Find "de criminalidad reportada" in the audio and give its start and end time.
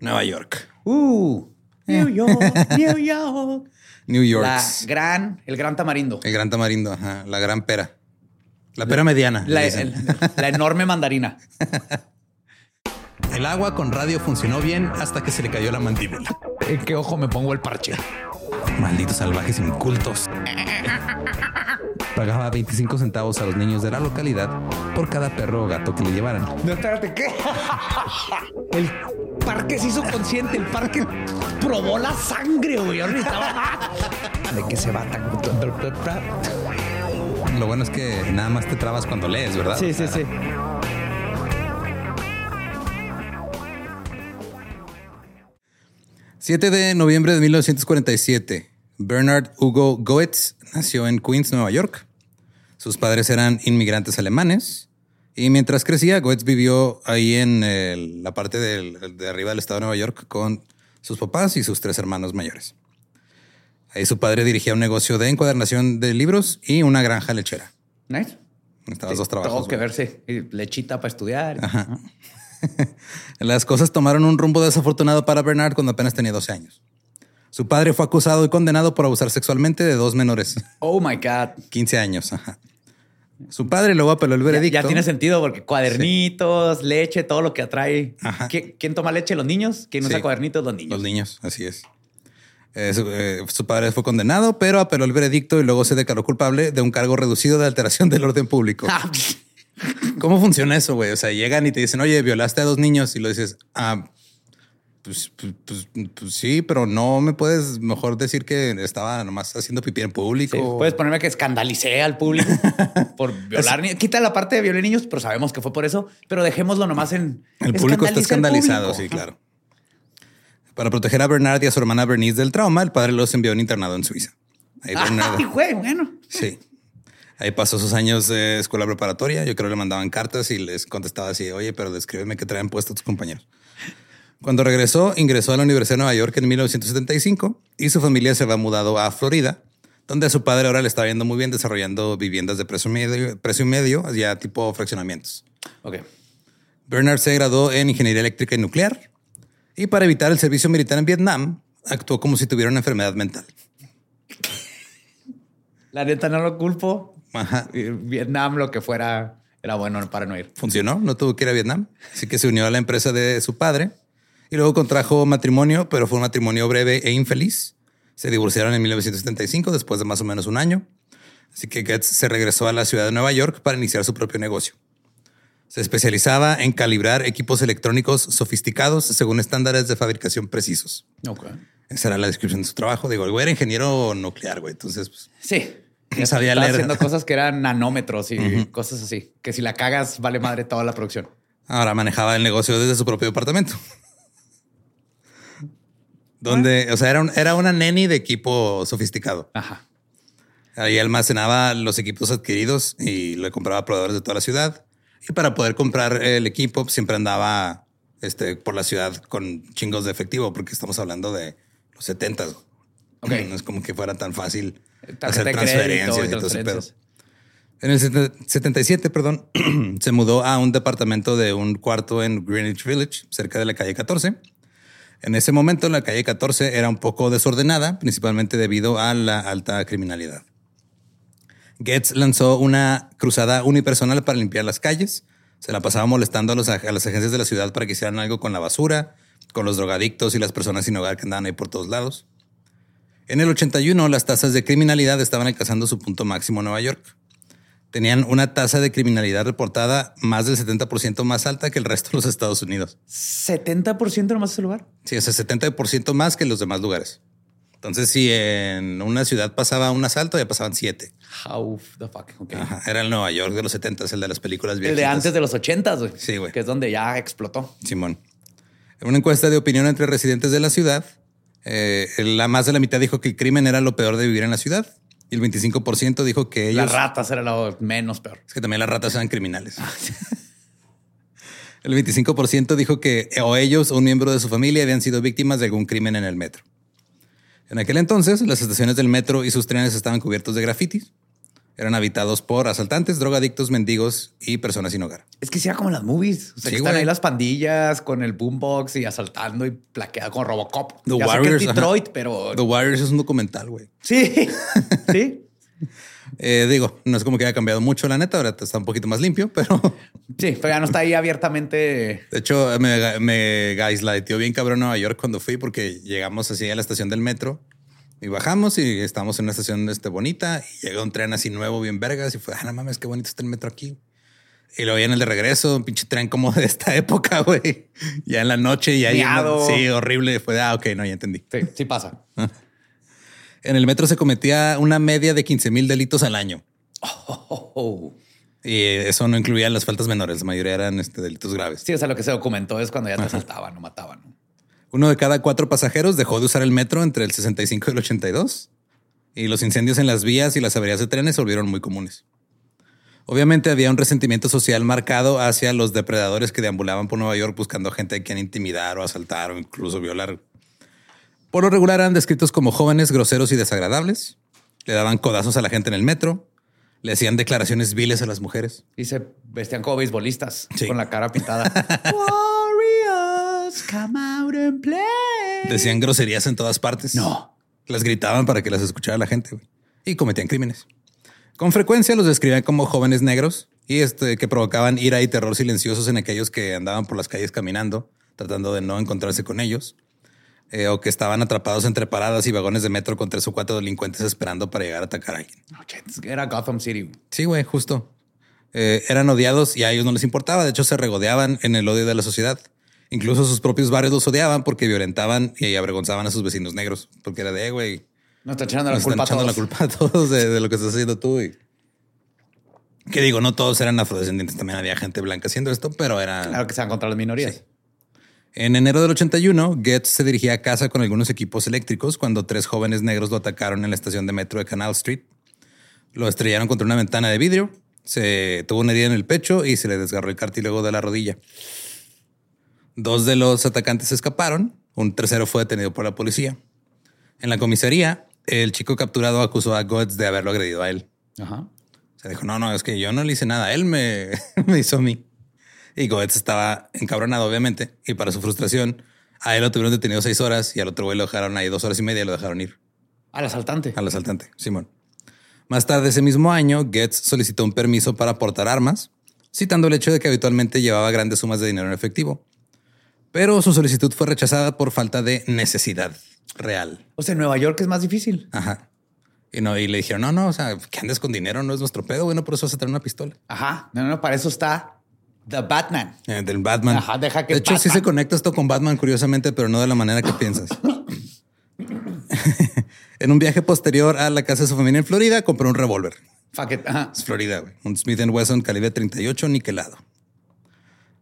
248.78-250.14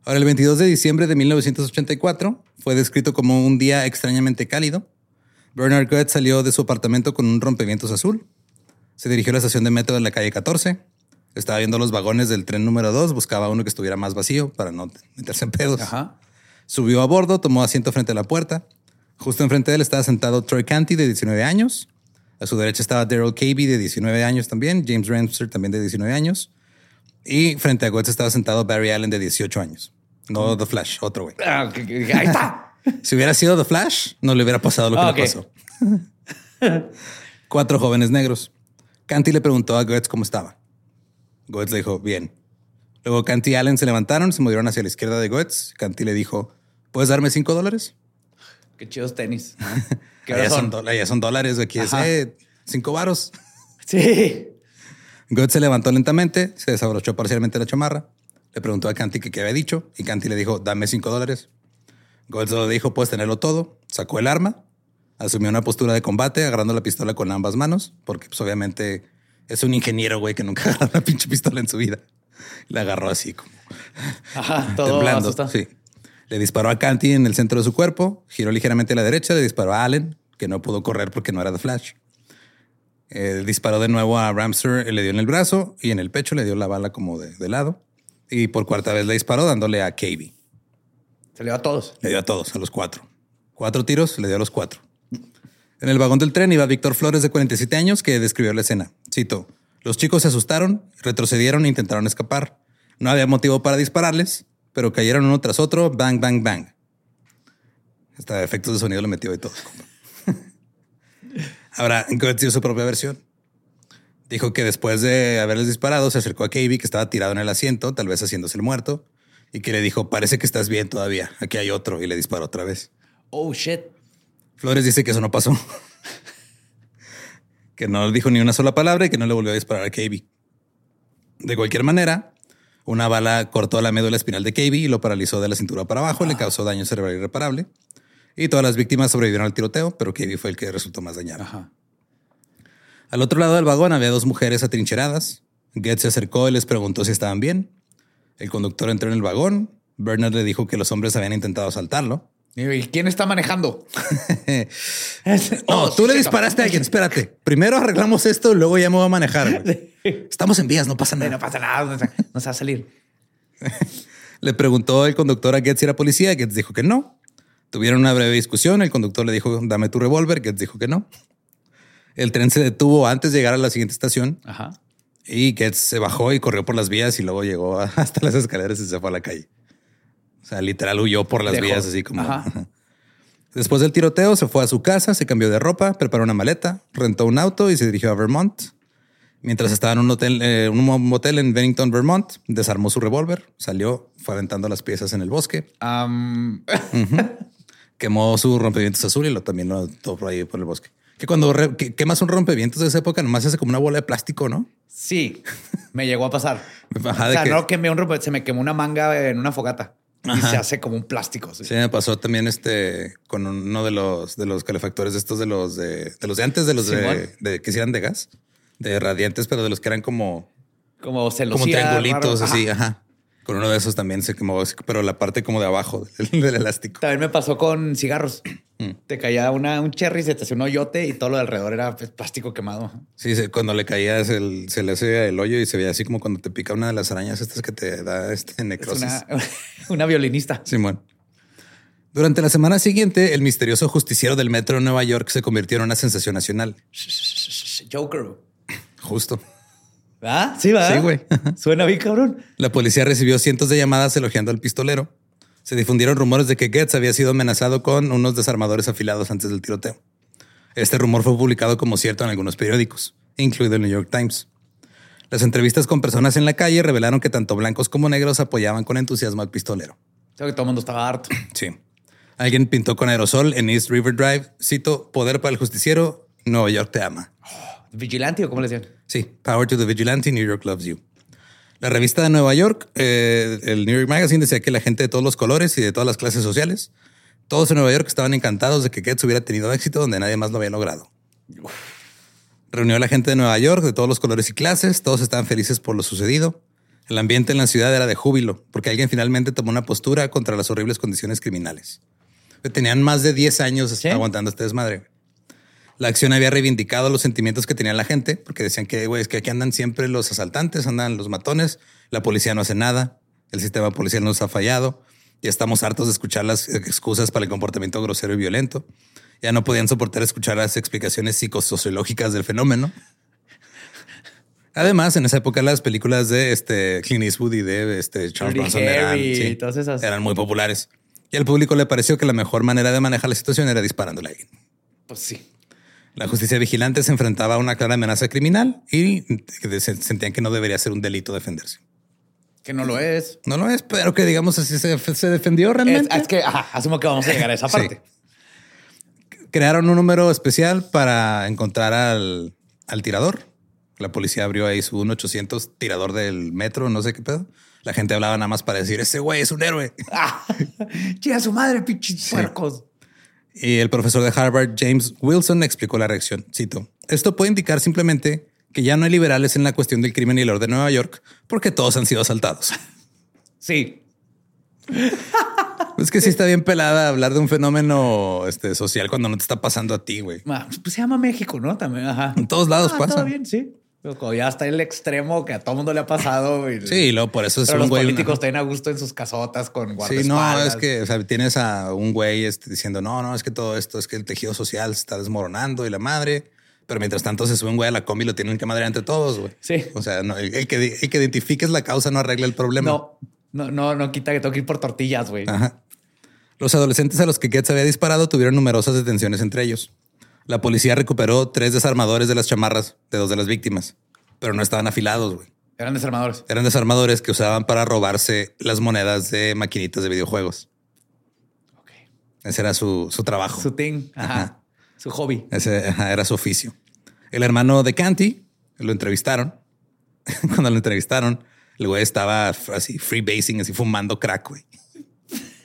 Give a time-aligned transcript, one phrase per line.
[0.06, 4.86] Ahora, el 22 de diciembre de 1984 fue descrito como un día extrañamente cálido.
[5.54, 8.26] Bernard Goetz salió de su apartamento con un rompevientos azul.
[8.96, 10.78] Se dirigió a la estación de metro de la calle 14.
[11.34, 13.14] Estaba viendo los vagones del tren número 2.
[13.14, 15.80] Buscaba uno que estuviera más vacío para no meterse en pedos.
[15.80, 16.20] Ajá.
[16.66, 18.66] Subió a bordo, tomó asiento frente a la puerta.
[19.16, 21.88] Justo enfrente de él estaba sentado Troy Canty, de 19 años.
[22.40, 24.84] A su derecha estaba Daryl Cavey, de 19 años también.
[24.86, 26.50] James Ramsey, también de 19 años.
[27.24, 29.93] Y frente a Goetz estaba sentado Barry Allen, de 18 años.
[30.28, 31.36] No The Flash, otro güey.
[31.44, 32.60] Ah, Ahí está.
[33.02, 35.16] Si hubiera sido The Flash, no le hubiera pasado lo que Ok.
[35.16, 35.50] le pasó.
[37.48, 38.52] Cuatro jóvenes negros.
[39.06, 40.58] Canty le preguntó a Goetz cómo estaba.
[41.48, 42.32] Goetz le dijo, bien.
[43.04, 45.72] Luego Canty y Allen se levantaron, se movieron hacia la izquierda de Goetz.
[45.78, 46.54] Canty le dijo,
[46.90, 47.94] ¿puedes darme cinco dólares?
[48.76, 49.56] Qué chidos tenis.
[50.26, 50.88] ¿Qué Allá son, son?
[50.88, 53.30] allá son dólares, aquí es eh, cinco varos.
[53.86, 54.48] Sí.
[55.28, 58.08] Goetz se levantó lentamente, se desabrochó parcialmente la chamarra,
[58.54, 61.48] le preguntó a Canty que qué había dicho y Canty le dijo, dame cinco dólares.
[62.28, 64.62] Le dijo, puedes tenerlo todo, sacó el arma,
[65.18, 69.04] asumió una postura de combate agarrando la pistola con ambas manos, porque pues obviamente
[69.48, 71.98] es un ingeniero, güey, que nunca agarró una pinche pistola en su vida.
[72.68, 73.50] La agarró así como
[74.34, 74.72] Ajá.
[74.76, 75.20] Todo temblando.
[75.20, 75.48] asustado.
[75.50, 75.68] Sí.
[76.28, 79.34] Le disparó a Canty en el centro de su cuerpo, giró ligeramente a la derecha,
[79.34, 81.92] le disparó a Allen, que no pudo correr porque no era de Flash.
[83.10, 86.34] Eh, disparó de nuevo a Ramster, le dio en el brazo y en el pecho
[86.34, 87.82] le dio la bala como de, de lado.
[88.36, 90.34] Y por cuarta vez le disparó dándole a Cavey.
[91.34, 91.94] Se le dio a todos.
[92.00, 93.08] Le dio a todos, a los cuatro.
[93.54, 94.80] Cuatro tiros, le dio a los cuatro.
[95.80, 98.90] En el vagón del tren iba Víctor Flores, de 47 años, que describió la escena.
[99.12, 99.46] Cito,
[99.82, 102.58] los chicos se asustaron, retrocedieron e intentaron escapar.
[102.98, 106.66] No había motivo para dispararles, pero cayeron uno tras otro, bang, bang, bang.
[108.18, 109.52] Hasta efectos de sonido lo metió y todo.
[112.50, 113.16] Su propia versión.
[114.28, 117.48] Dijo que después de haberles disparado, se acercó a Cavey, que estaba tirado en el
[117.48, 119.06] asiento, tal vez haciéndose el muerto,
[119.52, 122.46] y que le dijo, parece que estás bien todavía, aquí hay otro, y le disparó
[122.46, 122.90] otra vez.
[123.30, 123.80] Oh, shit.
[124.56, 125.58] Flores dice que eso no pasó.
[127.76, 129.90] que no dijo ni una sola palabra y que no le volvió a disparar a
[129.90, 130.26] Cavey.
[131.38, 132.32] De cualquier manera,
[132.84, 136.00] una bala cortó la médula espinal de Cavey y lo paralizó de la cintura para
[136.00, 137.66] abajo, le causó daño cerebral irreparable.
[138.36, 141.42] Y todas las víctimas sobrevivieron al tiroteo, pero Cavey fue el que resultó más dañado.
[141.44, 141.70] Ajá.
[143.14, 145.44] Al otro lado del vagón había dos mujeres atrincheradas.
[145.76, 147.70] Getz se acercó y les preguntó si estaban bien.
[148.40, 149.70] El conductor entró en el vagón.
[149.98, 152.28] Bernard le dijo que los hombres habían intentado asaltarlo.
[152.56, 153.86] ¿Y quién está manejando?
[155.24, 155.36] No,
[155.68, 156.82] Oh, tú le disparaste a alguien.
[156.82, 157.32] Espérate.
[157.44, 159.62] Primero arreglamos esto, luego ya me voy a manejar.
[159.62, 159.94] güey.
[160.28, 161.30] Estamos en vías, no pasa nada.
[161.30, 161.84] No pasa nada.
[161.92, 162.88] No se, no se va a salir.
[164.40, 166.34] Le preguntó el conductor a Getz si era policía.
[166.34, 167.20] Getz dijo que no.
[167.70, 168.82] Tuvieron una breve discusión.
[168.82, 170.42] El conductor le dijo, dame tu revólver.
[170.42, 171.08] Getz dijo que no.
[172.14, 174.80] El tren se detuvo antes de llegar a la siguiente estación Ajá.
[175.26, 178.80] y Getz se bajó y corrió por las vías y luego llegó hasta las escaleras
[178.80, 179.48] y se fue a la calle.
[180.42, 181.64] O sea, literal huyó por las Dejó.
[181.66, 182.22] vías así como...
[182.22, 182.68] Ajá.
[183.54, 186.82] Después del tiroteo se fue a su casa, se cambió de ropa, preparó una maleta,
[186.92, 188.60] rentó un auto y se dirigió a Vermont.
[189.42, 194.10] Mientras estaba en un hotel, eh, un motel en Bennington, Vermont, desarmó su revólver, salió,
[194.16, 195.70] fue aventando las piezas en el bosque,
[197.98, 200.88] quemó su rompevientos azul y lo también lo por ahí por el bosque.
[201.18, 203.78] Que cuando re- que- quemas un rompevientos de esa época, nomás se hace como una
[203.78, 204.66] bola de plástico, ¿no?
[204.88, 205.42] sí,
[205.92, 206.62] me llegó a pasar.
[207.04, 209.38] Ajá, o de sea, que- no quemé un rompe, se me quemó una manga en
[209.38, 209.94] una fogata
[210.24, 211.52] y se hace como un plástico.
[211.54, 211.64] sí.
[211.64, 215.76] Sí, me pasó también este con uno de los de los calefactores estos de los
[215.76, 218.28] de, de los de antes, de los de, de que sí eran de gas,
[218.78, 220.50] de radiantes, pero de los que eran como,
[221.00, 223.02] Como como triangulitos así, ajá.
[223.44, 226.54] Con uno de esos también se quemó, pero la parte como de abajo del, del
[226.56, 227.00] elástico.
[227.00, 228.42] También me pasó con cigarros.
[228.78, 228.90] Mm.
[229.06, 231.72] Te caía una, un cherry, se te hacía un hoyote y todo lo de alrededor
[231.74, 232.90] era pues, plástico quemado.
[233.14, 236.04] Sí, se- cuando le caías el- se le hace el hoyo y se veía así
[236.04, 239.04] como cuando te pica una de las arañas estas que te da este Es necrosis.
[239.04, 239.42] una,
[239.90, 240.60] una violinista.
[240.64, 241.00] Simón.
[242.12, 245.82] Durante la semana siguiente, el misterioso justiciero del metro de Nueva York se convirtió en
[245.82, 246.76] una sensación nacional.
[247.92, 248.26] Joker.
[249.02, 249.40] Justo.
[250.24, 250.56] ¿Ah?
[250.58, 250.90] Sí, va.
[250.92, 251.20] Sí, güey.
[251.56, 252.38] Suena bien, cabrón.
[252.56, 255.12] La policía recibió cientos de llamadas elogiando al pistolero.
[255.62, 259.62] Se difundieron rumores de que Getz había sido amenazado con unos desarmadores afilados antes del
[259.62, 260.00] tiroteo.
[260.74, 264.48] Este rumor fue publicado como cierto en algunos periódicos, incluido el New York Times.
[265.30, 268.96] Las entrevistas con personas en la calle revelaron que tanto blancos como negros apoyaban con
[268.96, 269.96] entusiasmo al pistolero.
[270.36, 271.30] Creo que todo el mundo estaba harto.
[271.54, 271.68] Sí.
[272.36, 276.90] Alguien pintó con aerosol en East River Drive, cito, poder para el justiciero, Nueva York
[276.90, 277.32] te ama.
[277.94, 278.90] ¿Vigilante o cómo le decían?
[279.06, 280.98] Sí, Power to the Vigilante, New York loves you.
[281.80, 285.08] La revista de Nueva York, eh, el New York Magazine, decía que la gente de
[285.08, 286.90] todos los colores y de todas las clases sociales,
[287.48, 290.50] todos en Nueva York estaban encantados de que Getz hubiera tenido éxito donde nadie más
[290.50, 291.10] lo había logrado.
[292.72, 295.46] Reunió a la gente de Nueva York de todos los colores y clases, todos estaban
[295.46, 296.60] felices por lo sucedido.
[297.08, 300.56] El ambiente en la ciudad era de júbilo, porque alguien finalmente tomó una postura contra
[300.56, 302.00] las horribles condiciones criminales.
[302.72, 304.08] Tenían más de 10 años Sí.
[304.08, 305.02] aguantando este desmadre.
[305.98, 309.28] La acción había reivindicado los sentimientos que tenía la gente, porque decían que, güey, es
[309.28, 311.78] que aquí andan siempre los asaltantes, andan los matones,
[312.10, 313.20] la policía no hace nada,
[313.52, 315.02] el sistema policial nos ha fallado,
[315.44, 318.86] ya estamos hartos de escuchar las excusas para el comportamiento grosero y violento.
[319.42, 322.90] Ya no podían soportar escuchar las explicaciones psicosociológicas del fenómeno.
[324.72, 328.82] Además, en esa época las películas de este Clint Eastwood y de este Charles Bronson
[328.82, 330.02] eran, sí, esas.
[330.02, 330.88] eran muy populares.
[331.30, 334.28] Y al público le pareció que la mejor manera de manejar la situación era disparándole
[334.28, 334.48] a alguien.
[335.06, 335.46] Pues sí.
[336.14, 339.24] La justicia vigilante se enfrentaba a una clara amenaza criminal y
[339.80, 341.80] sentían que no debería ser un delito defenderse.
[342.62, 343.40] Que no lo es.
[343.46, 346.16] No lo es, pero que digamos así se, se defendió realmente.
[346.16, 347.76] es que ajá, asumo que vamos a llegar a esa Sí.
[347.76, 348.00] parte.
[349.50, 352.54] Crearon un número especial para encontrar al,
[352.88, 353.40] al tirador.
[353.98, 357.46] La policía abrió ahí su 1800 tirador del metro, no sé qué pedo.
[357.82, 359.92] La gente hablaba nada más para decir, ese güey es un héroe.
[360.12, 360.44] Ah,
[361.20, 362.84] Chica su madre, pinches puercos.
[363.54, 366.44] Y el profesor de Harvard, James Wilson, explicó la reacción.
[366.52, 370.36] Cito, esto puede indicar simplemente que ya no hay liberales en la cuestión del crimen
[370.38, 372.72] y el orden de Nueva York porque todos han sido asaltados.
[373.58, 374.02] Sí.
[375.96, 379.42] Es que sí está bien pelada hablar de un fenómeno este, social cuando no te
[379.42, 380.42] está pasando a ti, güey.
[380.44, 381.78] Ma, Pues se llama México, ¿no?
[381.78, 382.34] También, ajá.
[382.36, 383.14] En todos lados Ah, pasa.
[383.14, 383.72] Todo bien, sí.
[384.04, 386.70] Pero cuando ya está el extremo que a todo mundo le ha pasado.
[386.70, 388.02] y- Sí, y luego por eso es Pero un los güey.
[388.04, 390.28] políticos están a gusto en sus casotas con Sí, guardaespaldas.
[390.28, 393.50] no, es que o sea, tienes a un güey este, diciendo, no, no, es que
[393.50, 396.50] todo esto es que el tejido social se está desmoronando y la madre.
[396.86, 398.88] Pero mientras tanto se sube un güey a la combi y lo tienen que madrear
[398.88, 399.52] entre todos, güey.
[399.60, 399.86] Sí.
[399.94, 402.90] O sea, no, el, el que, el que identifiques la causa no arregla el problema.
[402.90, 403.18] No,
[403.52, 405.46] no, no, no quita que tengo que ir por tortillas, güey.
[405.48, 405.80] Ajá.
[406.58, 409.92] Los adolescentes a los que Getz había disparado tuvieron numerosas detenciones entre ellos.
[410.46, 413.96] La policía recuperó tres desarmadores de las chamarras de dos de las víctimas,
[414.38, 415.54] pero no estaban afilados, güey.
[415.78, 416.44] Eran desarmadores.
[416.48, 420.68] Eran desarmadores que usaban para robarse las monedas de maquinitas de videojuegos.
[421.78, 421.90] Ok.
[422.44, 423.60] Ese era su, su trabajo.
[423.60, 424.10] Su thing.
[424.14, 424.34] Ajá.
[424.34, 424.60] Ajá.
[424.98, 425.46] Su hobby.
[425.50, 426.74] Ese ajá, era su oficio.
[427.30, 428.46] El hermano de Canty
[428.78, 429.54] lo entrevistaron.
[430.48, 431.42] Cuando lo entrevistaron,
[431.78, 434.64] el güey estaba así freebasing, así fumando crack, güey.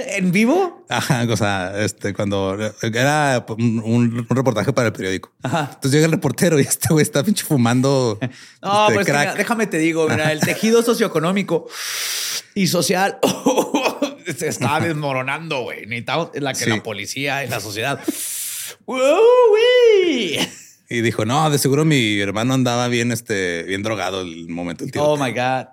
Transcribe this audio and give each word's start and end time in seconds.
¿En 0.01 0.31
vivo? 0.31 0.85
Ajá, 0.87 1.27
o 1.29 1.35
sea, 1.35 1.73
este, 1.83 2.13
cuando 2.13 2.57
era 2.81 3.45
un, 3.57 3.79
un 3.83 4.27
reportaje 4.29 4.71
para 4.71 4.87
el 4.87 4.93
periódico. 4.93 5.33
Ajá. 5.43 5.71
Entonces 5.73 5.91
llega 5.91 6.05
el 6.05 6.13
reportero 6.13 6.57
y 6.57 6.63
este 6.63 6.87
güey 6.93 7.03
está 7.03 7.21
pinche 7.21 7.43
fumando 7.43 8.17
No, 8.61 8.83
este, 8.83 8.93
pues 8.95 9.05
crack. 9.07 9.19
mira, 9.27 9.33
déjame 9.35 9.67
te 9.67 9.77
digo, 9.77 10.07
mira, 10.07 10.31
el 10.31 10.39
tejido 10.39 10.81
socioeconómico 10.83 11.67
y 12.55 12.67
social 12.67 13.19
se 14.37 14.47
está 14.47 14.79
desmoronando, 14.79 15.63
güey. 15.63 15.81
Necesitamos 15.85 16.29
la 16.35 16.53
que 16.53 16.63
Sí. 16.63 16.69
la 16.69 16.81
policía 16.81 17.43
y 17.43 17.49
la 17.49 17.59
sociedad. 17.59 17.99
Y 20.91 21.01
dijo, 21.01 21.25
no, 21.25 21.49
de 21.49 21.57
seguro 21.59 21.85
mi 21.85 22.19
hermano 22.19 22.53
andaba 22.53 22.87
bien, 22.87 23.11
este, 23.11 23.63
bien 23.63 23.83
drogado 23.83 24.21
el 24.21 24.47
momento 24.49 24.83
del 24.85 24.91
tiroteo. 24.91 25.11
Oh 25.13 25.17
my 25.17 25.31
God. 25.31 25.67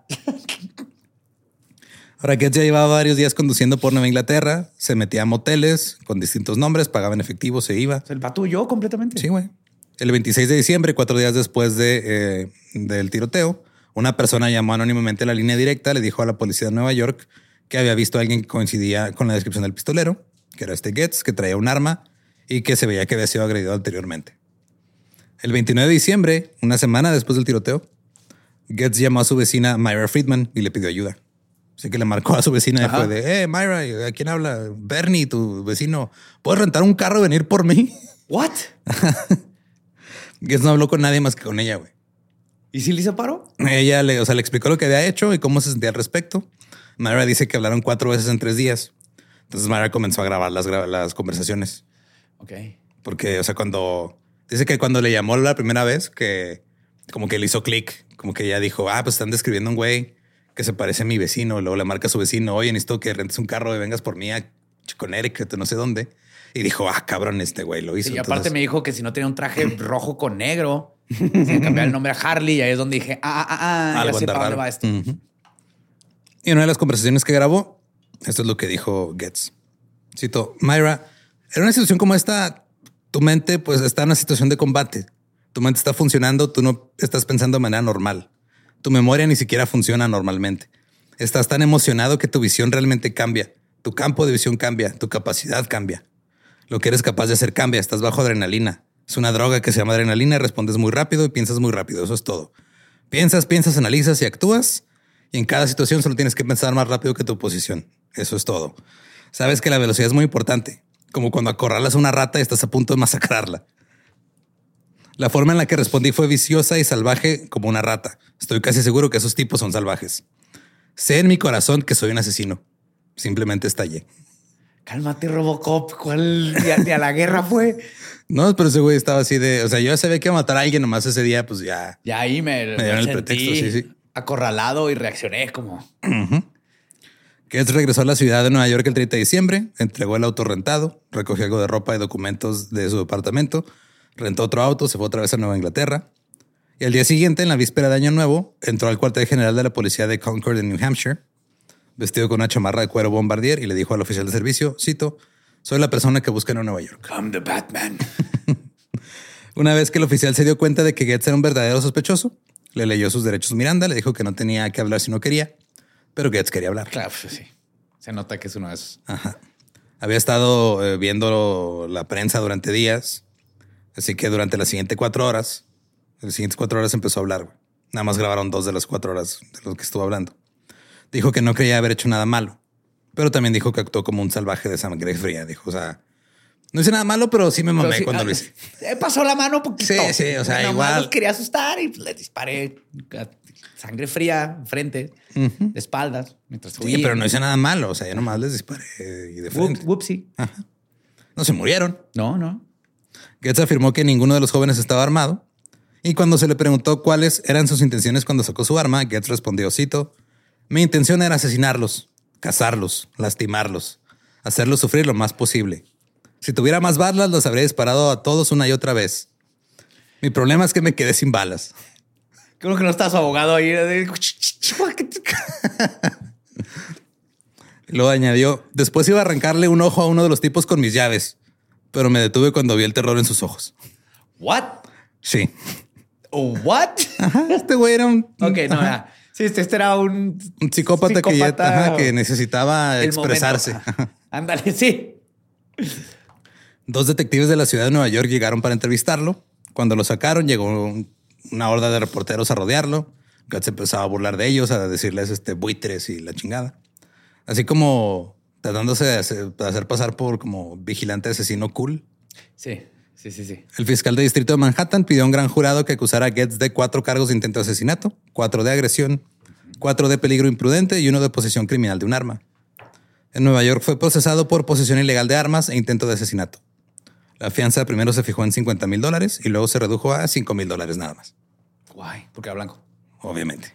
Ahora 2.18 2.36
que 2.38 2.50
ya 2.50 2.62
llevaba 2.62 2.86
varios 2.86 3.16
días 3.16 3.34
conduciendo 3.34 3.76
por 3.76 3.92
Nueva 3.92 4.08
Inglaterra, 4.08 4.70
se 4.78 4.94
metía 4.94 5.22
a 5.22 5.24
moteles 5.26 5.98
con 6.06 6.18
distintos 6.18 6.56
nombres, 6.56 6.88
pagaba 6.88 7.14
en 7.14 7.20
efectivo, 7.20 7.60
se 7.60 7.78
iba. 7.78 8.02
El 8.08 8.20
patullo 8.20 8.66
completamente. 8.66 9.20
Sí, 9.20 9.28
güey. 9.28 9.50
El 9.98 10.12
26 10.12 10.48
de 10.48 10.56
diciembre, 10.56 10.94
cuatro 10.94 11.18
días 11.18 11.34
después 11.34 11.76
de, 11.76 12.02
eh, 12.04 12.52
del 12.74 13.10
tiroteo, 13.10 13.62
una 13.94 14.16
persona 14.16 14.50
llamó 14.50 14.74
anónimamente 14.74 15.24
a 15.24 15.26
la 15.26 15.34
línea 15.34 15.56
directa, 15.56 15.94
le 15.94 16.00
dijo 16.00 16.22
a 16.22 16.26
la 16.26 16.36
policía 16.38 16.68
de 16.68 16.74
Nueva 16.74 16.92
York 16.92 17.28
que 17.68 17.78
había 17.78 17.94
visto 17.94 18.18
a 18.18 18.20
alguien 18.20 18.42
que 18.42 18.46
coincidía 18.46 19.12
con 19.12 19.26
la 19.28 19.34
descripción 19.34 19.62
del 19.62 19.74
pistolero, 19.74 20.24
que 20.56 20.64
era 20.64 20.74
este 20.74 20.92
Getz, 20.94 21.22
que 21.22 21.32
traía 21.32 21.56
un 21.56 21.68
arma 21.68 22.04
y 22.48 22.62
que 22.62 22.76
se 22.76 22.86
veía 22.86 23.06
que 23.06 23.14
había 23.14 23.26
sido 23.26 23.44
agredido 23.44 23.74
anteriormente. 23.74 24.36
El 25.42 25.52
29 25.52 25.88
de 25.88 25.92
diciembre, 25.92 26.54
una 26.62 26.78
semana 26.78 27.10
después 27.10 27.36
del 27.36 27.44
tiroteo, 27.44 27.82
Getz 28.68 28.98
llamó 28.98 29.20
a 29.20 29.24
su 29.24 29.36
vecina 29.36 29.76
Myra 29.78 30.08
Friedman 30.08 30.50
y 30.54 30.62
le 30.62 30.70
pidió 30.70 30.88
ayuda. 30.88 31.18
Así 31.76 31.90
que 31.90 31.98
le 31.98 32.06
marcó 32.06 32.34
a 32.34 32.42
su 32.42 32.50
vecina 32.50 32.86
Ajá. 32.86 32.98
fue 32.98 33.08
de, 33.08 33.42
eh, 33.42 33.46
Myra, 33.46 34.06
¿a 34.06 34.12
quién 34.12 34.28
habla? 34.28 34.70
Bernie, 34.74 35.26
tu 35.26 35.62
vecino. 35.62 36.10
¿Puedes 36.42 36.60
rentar 36.60 36.82
un 36.82 36.94
carro 36.94 37.18
y 37.18 37.22
venir 37.22 37.46
por 37.46 37.64
mí? 37.64 37.92
What? 38.28 38.52
Getz 40.40 40.62
no 40.62 40.70
habló 40.70 40.88
con 40.88 41.02
nadie 41.02 41.20
más 41.20 41.36
que 41.36 41.44
con 41.44 41.60
ella, 41.60 41.76
güey. 41.76 41.92
¿Y 42.72 42.80
si 42.80 42.92
le 42.92 43.02
hizo 43.02 43.14
paro? 43.14 43.52
Ella 43.58 44.02
le, 44.02 44.20
o 44.20 44.24
sea, 44.24 44.34
le 44.34 44.40
explicó 44.40 44.68
lo 44.68 44.78
que 44.78 44.86
había 44.86 45.06
hecho 45.06 45.32
y 45.34 45.38
cómo 45.38 45.60
se 45.60 45.70
sentía 45.70 45.90
al 45.90 45.94
respecto. 45.94 46.48
Myra 46.96 47.26
dice 47.26 47.46
que 47.46 47.56
hablaron 47.58 47.82
cuatro 47.82 48.10
veces 48.10 48.28
en 48.28 48.38
tres 48.38 48.56
días. 48.56 48.92
Entonces 49.44 49.68
Myra 49.68 49.90
comenzó 49.90 50.22
a 50.22 50.24
grabar 50.24 50.50
las, 50.52 50.66
las 50.66 51.14
conversaciones. 51.14 51.84
Ok. 52.38 52.52
Porque, 53.02 53.38
o 53.38 53.44
sea, 53.44 53.54
cuando 53.54 54.18
dice 54.48 54.64
que 54.64 54.78
cuando 54.78 55.00
le 55.02 55.12
llamó 55.12 55.36
la 55.36 55.54
primera 55.54 55.84
vez, 55.84 56.10
que 56.10 56.62
como 57.12 57.28
que 57.28 57.38
le 57.38 57.46
hizo 57.46 57.62
clic, 57.62 58.06
como 58.16 58.34
que 58.34 58.44
ella 58.44 58.60
dijo, 58.60 58.90
ah, 58.90 59.02
pues 59.04 59.14
están 59.14 59.30
describiendo 59.30 59.70
un 59.70 59.76
güey 59.76 60.15
que 60.56 60.64
se 60.64 60.72
parece 60.72 61.02
a 61.02 61.06
mi 61.06 61.18
vecino. 61.18 61.60
Luego 61.60 61.76
le 61.76 61.84
marca 61.84 62.08
a 62.08 62.10
su 62.10 62.18
vecino, 62.18 62.56
oye, 62.56 62.72
necesito 62.72 62.98
que 62.98 63.12
rentes 63.12 63.38
un 63.38 63.44
carro 63.44 63.76
y 63.76 63.78
vengas 63.78 64.02
por 64.02 64.16
mí 64.16 64.32
a 64.32 64.50
Eric, 65.12 65.54
no 65.56 65.66
sé 65.66 65.76
dónde. 65.76 66.08
Y 66.54 66.62
dijo, 66.62 66.88
ah, 66.88 67.04
cabrón, 67.06 67.42
este 67.42 67.62
güey 67.62 67.82
lo 67.82 67.96
hizo. 67.98 68.14
Y 68.14 68.18
aparte 68.18 68.50
me 68.50 68.60
dijo 68.60 68.82
que 68.82 68.92
si 68.92 69.02
no 69.02 69.12
tenía 69.12 69.26
un 69.26 69.34
traje 69.34 69.64
rojo 69.78 70.16
con 70.16 70.38
negro, 70.38 70.96
se 71.10 71.60
cambiar 71.60 71.86
el 71.86 71.92
nombre 71.92 72.12
a 72.12 72.14
Harley. 72.14 72.56
Y 72.56 72.62
ahí 72.62 72.70
es 72.70 72.78
donde 72.78 72.98
dije, 72.98 73.20
ah, 73.22 73.46
ah, 73.48 73.58
ah, 73.60 74.00
ah 74.00 74.06
ya 74.06 74.12
sé 74.14 74.26
para 74.26 74.38
dónde 74.40 74.56
va 74.56 74.68
esto. 74.68 74.86
Y 74.86 76.50
en 76.50 76.52
una 76.52 76.62
de 76.62 76.66
las 76.68 76.78
conversaciones 76.78 77.24
que 77.24 77.34
grabó, 77.34 77.82
esto 78.24 78.40
es 78.40 78.48
lo 78.48 78.56
que 78.56 78.66
dijo 78.66 79.14
Getz. 79.18 79.52
Cito, 80.18 80.56
Myra, 80.60 81.06
en 81.54 81.62
una 81.64 81.72
situación 81.72 81.98
como 81.98 82.14
esta, 82.14 82.64
tu 83.10 83.20
mente 83.20 83.58
pues 83.58 83.82
está 83.82 84.04
en 84.04 84.08
una 84.08 84.14
situación 84.14 84.48
de 84.48 84.56
combate. 84.56 85.04
Tu 85.52 85.60
mente 85.60 85.76
está 85.76 85.92
funcionando, 85.92 86.50
tú 86.50 86.62
no 86.62 86.92
estás 86.96 87.26
pensando 87.26 87.56
de 87.56 87.60
manera 87.62 87.82
normal. 87.82 88.30
Tu 88.86 88.92
memoria 88.92 89.26
ni 89.26 89.34
siquiera 89.34 89.66
funciona 89.66 90.06
normalmente. 90.06 90.70
Estás 91.18 91.48
tan 91.48 91.60
emocionado 91.60 92.18
que 92.18 92.28
tu 92.28 92.38
visión 92.38 92.70
realmente 92.70 93.12
cambia. 93.12 93.52
Tu 93.82 93.96
campo 93.96 94.26
de 94.26 94.30
visión 94.30 94.56
cambia, 94.56 94.96
tu 94.96 95.08
capacidad 95.08 95.66
cambia. 95.66 96.04
Lo 96.68 96.78
que 96.78 96.90
eres 96.90 97.02
capaz 97.02 97.26
de 97.26 97.32
hacer 97.32 97.52
cambia, 97.52 97.80
estás 97.80 98.00
bajo 98.00 98.20
adrenalina. 98.20 98.84
Es 99.04 99.16
una 99.16 99.32
droga 99.32 99.60
que 99.60 99.72
se 99.72 99.80
llama 99.80 99.94
adrenalina, 99.94 100.38
respondes 100.38 100.76
muy 100.76 100.92
rápido 100.92 101.24
y 101.24 101.30
piensas 101.30 101.58
muy 101.58 101.72
rápido, 101.72 102.04
eso 102.04 102.14
es 102.14 102.22
todo. 102.22 102.52
Piensas, 103.10 103.44
piensas, 103.44 103.76
analizas 103.76 104.22
y 104.22 104.24
actúas 104.24 104.84
y 105.32 105.38
en 105.38 105.46
cada 105.46 105.66
situación 105.66 106.00
solo 106.00 106.14
tienes 106.14 106.36
que 106.36 106.44
pensar 106.44 106.72
más 106.72 106.86
rápido 106.86 107.12
que 107.14 107.24
tu 107.24 107.40
posición. 107.40 107.88
Eso 108.14 108.36
es 108.36 108.44
todo. 108.44 108.76
Sabes 109.32 109.60
que 109.60 109.68
la 109.68 109.78
velocidad 109.78 110.06
es 110.06 110.12
muy 110.12 110.22
importante, 110.22 110.84
como 111.10 111.32
cuando 111.32 111.50
acorralas 111.50 111.96
a 111.96 111.98
una 111.98 112.12
rata 112.12 112.38
y 112.38 112.42
estás 112.42 112.62
a 112.62 112.70
punto 112.70 112.94
de 112.94 113.00
masacrarla. 113.00 113.66
La 115.16 115.28
forma 115.28 115.50
en 115.50 115.58
la 115.58 115.66
que 115.66 115.74
respondí 115.74 116.12
fue 116.12 116.28
viciosa 116.28 116.78
y 116.78 116.84
salvaje 116.84 117.48
como 117.48 117.68
una 117.68 117.82
rata. 117.82 118.18
Estoy 118.40 118.60
casi 118.60 118.82
seguro 118.82 119.10
que 119.10 119.18
esos 119.18 119.34
tipos 119.34 119.60
son 119.60 119.72
salvajes. 119.72 120.24
Sé 120.94 121.18
en 121.18 121.28
mi 121.28 121.36
corazón 121.36 121.82
que 121.82 121.94
soy 121.94 122.10
un 122.10 122.18
asesino. 122.18 122.62
Simplemente 123.16 123.66
estallé. 123.66 124.06
Cálmate, 124.84 125.28
Robocop. 125.28 125.92
¿Cuál 125.94 126.54
día, 126.54 126.96
a 126.96 126.98
la 126.98 127.12
guerra 127.12 127.42
fue? 127.42 127.76
No, 128.28 128.54
pero 128.54 128.68
ese 128.68 128.80
güey 128.80 128.96
estaba 128.96 129.20
así 129.20 129.38
de, 129.38 129.64
o 129.64 129.68
sea, 129.68 129.80
yo 129.80 129.86
ya 129.86 129.96
sabía 129.96 130.18
que 130.20 130.28
iba 130.28 130.36
a 130.36 130.40
matar 130.40 130.56
a 130.56 130.60
alguien 130.60 130.82
nomás 130.82 131.06
ese 131.06 131.22
día, 131.22 131.44
pues 131.44 131.60
ya. 131.60 131.98
Ya 132.04 132.20
ahí 132.20 132.40
me, 132.42 132.64
dieron 132.64 132.98
el 132.98 133.10
pretexto, 133.10 133.54
sí, 133.54 133.70
sí. 133.72 133.92
Acorralado 134.14 134.90
y 134.90 134.94
reaccioné 134.94 135.50
como. 135.50 135.84
Getz 137.50 137.72
regresó 137.72 138.00
a 138.00 138.04
la 138.04 138.16
ciudad 138.16 138.42
de 138.42 138.50
Nueva 138.50 138.68
York 138.68 138.86
el 138.86 138.94
30 138.94 139.16
de 139.16 139.20
diciembre, 139.20 139.68
entregó 139.78 140.16
el 140.16 140.24
auto 140.24 140.44
rentado, 140.44 141.02
recogió 141.12 141.44
algo 141.44 141.60
de 141.60 141.66
ropa 141.66 141.94
y 141.94 141.98
documentos 141.98 142.70
de 142.70 142.90
su 142.90 142.98
departamento, 142.98 143.64
rentó 144.16 144.44
otro 144.44 144.62
auto, 144.62 144.88
se 144.88 144.98
fue 144.98 145.06
otra 145.06 145.20
vez 145.20 145.32
a 145.34 145.36
Nueva 145.36 145.56
Inglaterra. 145.56 146.10
Y 146.78 146.84
al 146.84 146.92
día 146.92 147.04
siguiente, 147.04 147.42
en 147.42 147.48
la 147.48 147.56
víspera 147.56 147.88
de 147.88 147.94
Año 147.94 148.10
Nuevo, 148.10 148.54
entró 148.60 148.88
al 148.88 148.98
cuartel 148.98 149.26
general 149.26 149.56
de 149.56 149.62
la 149.62 149.72
policía 149.72 150.06
de 150.06 150.20
Concord 150.20 150.58
en 150.58 150.68
New 150.68 150.78
Hampshire, 150.78 151.20
vestido 151.96 152.28
con 152.28 152.40
una 152.40 152.48
chamarra 152.48 152.82
de 152.82 152.88
cuero 152.88 153.08
bombardier 153.08 153.60
y 153.60 153.66
le 153.66 153.74
dijo 153.74 153.94
al 153.94 154.02
oficial 154.02 154.26
de 154.26 154.32
servicio, 154.32 154.76
cito, 154.78 155.16
soy 155.62 155.78
la 155.78 155.88
persona 155.88 156.20
que 156.20 156.30
busca 156.30 156.52
en 156.52 156.62
Nueva 156.66 156.82
York. 156.82 157.08
I'm 157.10 157.32
the 157.32 157.40
Batman. 157.40 157.96
Una 159.56 159.72
vez 159.72 159.90
que 159.90 159.96
el 159.96 160.04
oficial 160.04 160.34
se 160.34 160.44
dio 160.44 160.58
cuenta 160.58 160.84
de 160.84 160.94
que 160.94 161.06
Getz 161.06 161.26
era 161.26 161.34
un 161.34 161.40
verdadero 161.40 161.80
sospechoso, 161.80 162.36
le 162.74 162.84
leyó 162.84 163.08
sus 163.08 163.24
derechos 163.24 163.54
Miranda, 163.54 163.88
le 163.88 163.94
dijo 163.94 164.12
que 164.12 164.22
no 164.22 164.34
tenía 164.34 164.68
que 164.68 164.82
hablar 164.82 165.00
si 165.00 165.10
no 165.10 165.18
quería, 165.18 165.56
pero 166.12 166.30
Getz 166.30 166.50
quería 166.50 166.68
hablar. 166.68 166.90
Claro, 166.90 167.10
pues 167.22 167.32
sí. 167.32 167.44
Se 167.98 168.12
nota 168.12 168.38
que 168.38 168.48
es 168.48 168.56
uno 168.56 168.68
de 168.68 168.74
esos. 168.74 169.00
Ajá. 169.06 169.40
Había 169.98 170.18
estado 170.18 170.86
eh, 170.86 170.98
viendo 170.98 171.86
la 171.88 172.06
prensa 172.06 172.38
durante 172.38 172.70
días, 172.70 173.24
así 173.96 174.14
que 174.14 174.28
durante 174.28 174.58
las 174.58 174.68
siguientes 174.68 174.98
cuatro 174.98 175.26
horas, 175.26 175.65
las 176.20 176.34
siguientes 176.34 176.56
cuatro 176.56 176.78
horas 176.78 176.94
empezó 176.94 177.20
a 177.20 177.22
hablar. 177.22 177.58
Nada 177.92 178.04
más 178.04 178.18
grabaron 178.18 178.50
dos 178.50 178.64
de 178.64 178.72
las 178.72 178.86
cuatro 178.86 179.12
horas 179.12 179.40
de 179.52 179.60
lo 179.64 179.74
que 179.74 179.82
estuvo 179.82 180.02
hablando. 180.02 180.36
Dijo 181.12 181.32
que 181.32 181.42
no 181.42 181.54
creía 181.54 181.78
haber 181.78 181.92
hecho 181.92 182.08
nada 182.08 182.26
malo, 182.26 182.60
pero 183.14 183.30
también 183.30 183.52
dijo 183.52 183.72
que 183.72 183.80
actuó 183.80 184.04
como 184.04 184.22
un 184.22 184.30
salvaje 184.30 184.68
de 184.68 184.76
sangre 184.76 185.14
fría. 185.14 185.46
Dijo, 185.46 185.70
o 185.70 185.72
sea, 185.72 186.00
no 186.72 186.80
hice 186.80 186.90
nada 186.90 187.04
malo, 187.04 187.30
pero 187.30 187.50
sí 187.50 187.62
me 187.62 187.72
mamé 187.72 188.02
cuando 188.02 188.24
lo 188.24 188.30
ah, 188.30 188.32
hice. 188.32 188.52
pasó 189.00 189.22
la 189.24 189.34
mano 189.34 189.62
poquito. 189.62 189.94
Sí, 189.94 190.12
sí, 190.12 190.36
o 190.36 190.44
sea, 190.44 190.68
igual. 190.68 191.02
Los 191.02 191.08
quería 191.08 191.30
asustar 191.30 191.78
y 191.80 191.92
le 191.92 192.14
disparé 192.14 192.76
sangre 193.76 194.06
fría, 194.06 194.62
frente, 194.66 195.12
de 195.34 195.78
espaldas, 195.78 196.36
mientras 196.48 196.74
Sí, 196.74 196.98
pero 196.98 197.14
no 197.14 197.24
hice 197.24 197.40
nada 197.40 197.56
malo. 197.56 197.90
O 197.90 197.94
sea, 197.94 198.08
yo 198.08 198.14
nomás 198.14 198.40
les 198.40 198.52
disparé 198.52 198.84
y 199.30 199.40
de 199.40 199.50
frente. 199.50 199.80
Whoopsie. 199.84 200.26
No 201.36 201.44
se 201.44 201.52
murieron. 201.52 201.98
No, 202.14 202.36
no. 202.36 202.64
Getz 203.42 203.60
afirmó 203.60 203.92
que 203.92 204.04
ninguno 204.04 204.34
de 204.34 204.40
los 204.40 204.50
jóvenes 204.50 204.78
estaba 204.78 205.02
armado. 205.02 205.45
Y 206.06 206.14
cuando 206.14 206.38
se 206.38 206.46
le 206.46 206.54
preguntó 206.54 207.02
cuáles 207.02 207.42
eran 207.46 207.66
sus 207.66 207.80
intenciones 207.80 208.24
cuando 208.24 208.44
sacó 208.44 208.64
su 208.64 208.78
arma, 208.78 209.04
Getz 209.06 209.26
respondió, 209.26 209.72
cito, 209.72 210.14
mi 210.68 210.82
intención 210.82 211.20
era 211.20 211.34
asesinarlos, 211.34 212.10
cazarlos, 212.38 213.08
lastimarlos, 213.16 213.98
hacerlos 214.44 214.78
sufrir 214.78 215.04
lo 215.04 215.14
más 215.14 215.32
posible. 215.32 215.84
Si 216.38 216.52
tuviera 216.52 216.78
más 216.78 216.96
balas, 216.96 217.28
los 217.30 217.44
habría 217.44 217.64
disparado 217.64 218.12
a 218.12 218.22
todos 218.22 218.52
una 218.52 218.68
y 218.68 218.72
otra 218.72 218.92
vez. 218.92 219.30
Mi 220.22 220.30
problema 220.30 220.64
es 220.64 220.72
que 220.72 220.80
me 220.80 220.94
quedé 220.94 221.12
sin 221.12 221.32
balas. 221.32 221.74
Creo 222.58 222.76
que 222.76 222.84
no 222.84 222.90
estás 222.90 223.16
abogado 223.16 223.56
ahí. 223.56 223.74
Luego 227.88 228.10
añadió, 228.10 228.64
después 228.74 229.08
iba 229.08 229.18
a 229.18 229.22
arrancarle 229.22 229.66
un 229.66 229.80
ojo 229.80 230.02
a 230.02 230.06
uno 230.06 230.22
de 230.22 230.28
los 230.28 230.40
tipos 230.40 230.66
con 230.66 230.78
mis 230.78 230.92
llaves, 230.92 231.36
pero 231.90 232.10
me 232.10 232.20
detuve 232.20 232.52
cuando 232.52 232.76
vi 232.76 232.84
el 232.84 232.94
terror 232.94 233.18
en 233.18 233.24
sus 233.24 233.42
ojos. 233.42 233.74
¿What? 234.38 234.62
Sí. 235.20 235.50
¿What? 236.40 236.90
este 237.50 237.74
güey 237.74 237.94
era 237.94 238.06
un... 238.06 238.26
Ok, 238.40 238.58
no, 238.68 238.80
ya. 238.80 239.12
Sí, 239.32 239.44
este, 239.44 239.60
este, 239.60 239.76
era 239.76 239.98
un, 239.98 240.38
un 240.62 240.72
psicópata, 240.72 241.20
que, 241.20 242.12
necesitaba 242.12 243.02
expresarse. 243.02 243.76
Ándale, 244.30 244.72
sí. 244.72 245.16
Dos 246.86 247.06
detectives 247.06 247.48
de 247.48 247.56
la 247.56 247.66
ciudad 247.66 247.84
de 247.84 247.90
Nueva 247.90 248.08
York 248.08 248.28
llegaron 248.28 248.62
para 248.62 248.72
entrevistarlo. 248.72 249.44
Cuando 249.74 249.94
lo 249.94 250.04
sacaron, 250.04 250.48
llegó 250.48 250.94
una 251.50 251.70
horda 251.70 251.90
de 251.90 252.00
reporteros 252.00 252.50
a 252.50 252.54
rodearlo. 252.54 253.12
Guts 253.50 253.68
empezaba 253.68 254.04
a 254.04 254.06
burlar 254.06 254.38
de 254.38 254.46
ellos, 254.46 254.70
a 254.70 254.88
decirles 254.88 255.28
este 255.28 255.52
buitres 255.52 256.08
y 256.08 256.20
la 256.20 256.32
chingada. 256.32 256.78
Así 257.44 257.64
como 257.64 258.36
tratándose 258.60 259.04
de 259.04 259.16
hacer, 259.18 259.86
pasar 259.86 260.16
por 260.16 260.38
como 260.38 260.76
vigilante 260.76 261.28
asesino 261.28 261.72
cool. 261.72 262.04
Sí, 262.56 262.82
sí, 263.16 263.30
sí, 263.32 263.44
sí. 263.44 263.64
El 263.78 263.86
fiscal 263.86 264.14
de 264.14 264.22
distrito 264.22 264.52
de 264.52 264.58
Manhattan 264.58 265.04
pidió 265.04 265.22
a 265.22 265.26
un 265.26 265.32
gran 265.32 265.48
jurado 265.48 265.84
que 265.84 265.94
acusara 265.94 266.26
a 266.26 266.30
Getz 266.30 266.58
de 266.58 266.72
cuatro 266.72 267.02
cargos 267.02 267.28
de 267.28 267.34
intento 267.34 267.58
de 267.58 267.62
asesinato, 267.62 268.16
cuatro 268.32 268.62
de 268.62 268.70
agresión, 268.70 269.22
cuatro 269.78 270.08
de 270.08 270.18
peligro 270.18 270.48
imprudente 270.48 271.00
y 271.00 271.08
uno 271.08 271.20
de 271.20 271.30
posesión 271.30 271.66
criminal 271.66 271.98
de 271.98 272.06
un 272.06 272.14
arma. 272.14 272.40
En 273.32 273.44
Nueva 273.44 273.62
York 273.62 273.82
fue 273.82 273.98
procesado 273.98 274.48
por 274.48 274.64
posesión 274.64 274.98
ilegal 274.98 275.28
de 275.28 275.36
armas 275.36 275.68
e 275.68 275.76
intento 275.76 276.06
de 276.06 276.14
asesinato. 276.14 276.60
La 277.38 277.50
fianza 277.50 277.84
primero 277.84 278.12
se 278.12 278.22
fijó 278.22 278.44
en 278.44 278.52
50 278.52 278.86
mil 278.86 279.00
dólares 279.00 279.40
y 279.44 279.50
luego 279.50 279.68
se 279.68 279.78
redujo 279.78 280.12
a 280.14 280.26
5 280.26 280.54
mil 280.54 280.68
dólares 280.68 280.96
nada 280.96 281.14
más. 281.14 281.34
Guay, 281.94 282.28
porque 282.32 282.48
era 282.48 282.54
blanco. 282.54 282.82
Obviamente. 283.20 283.74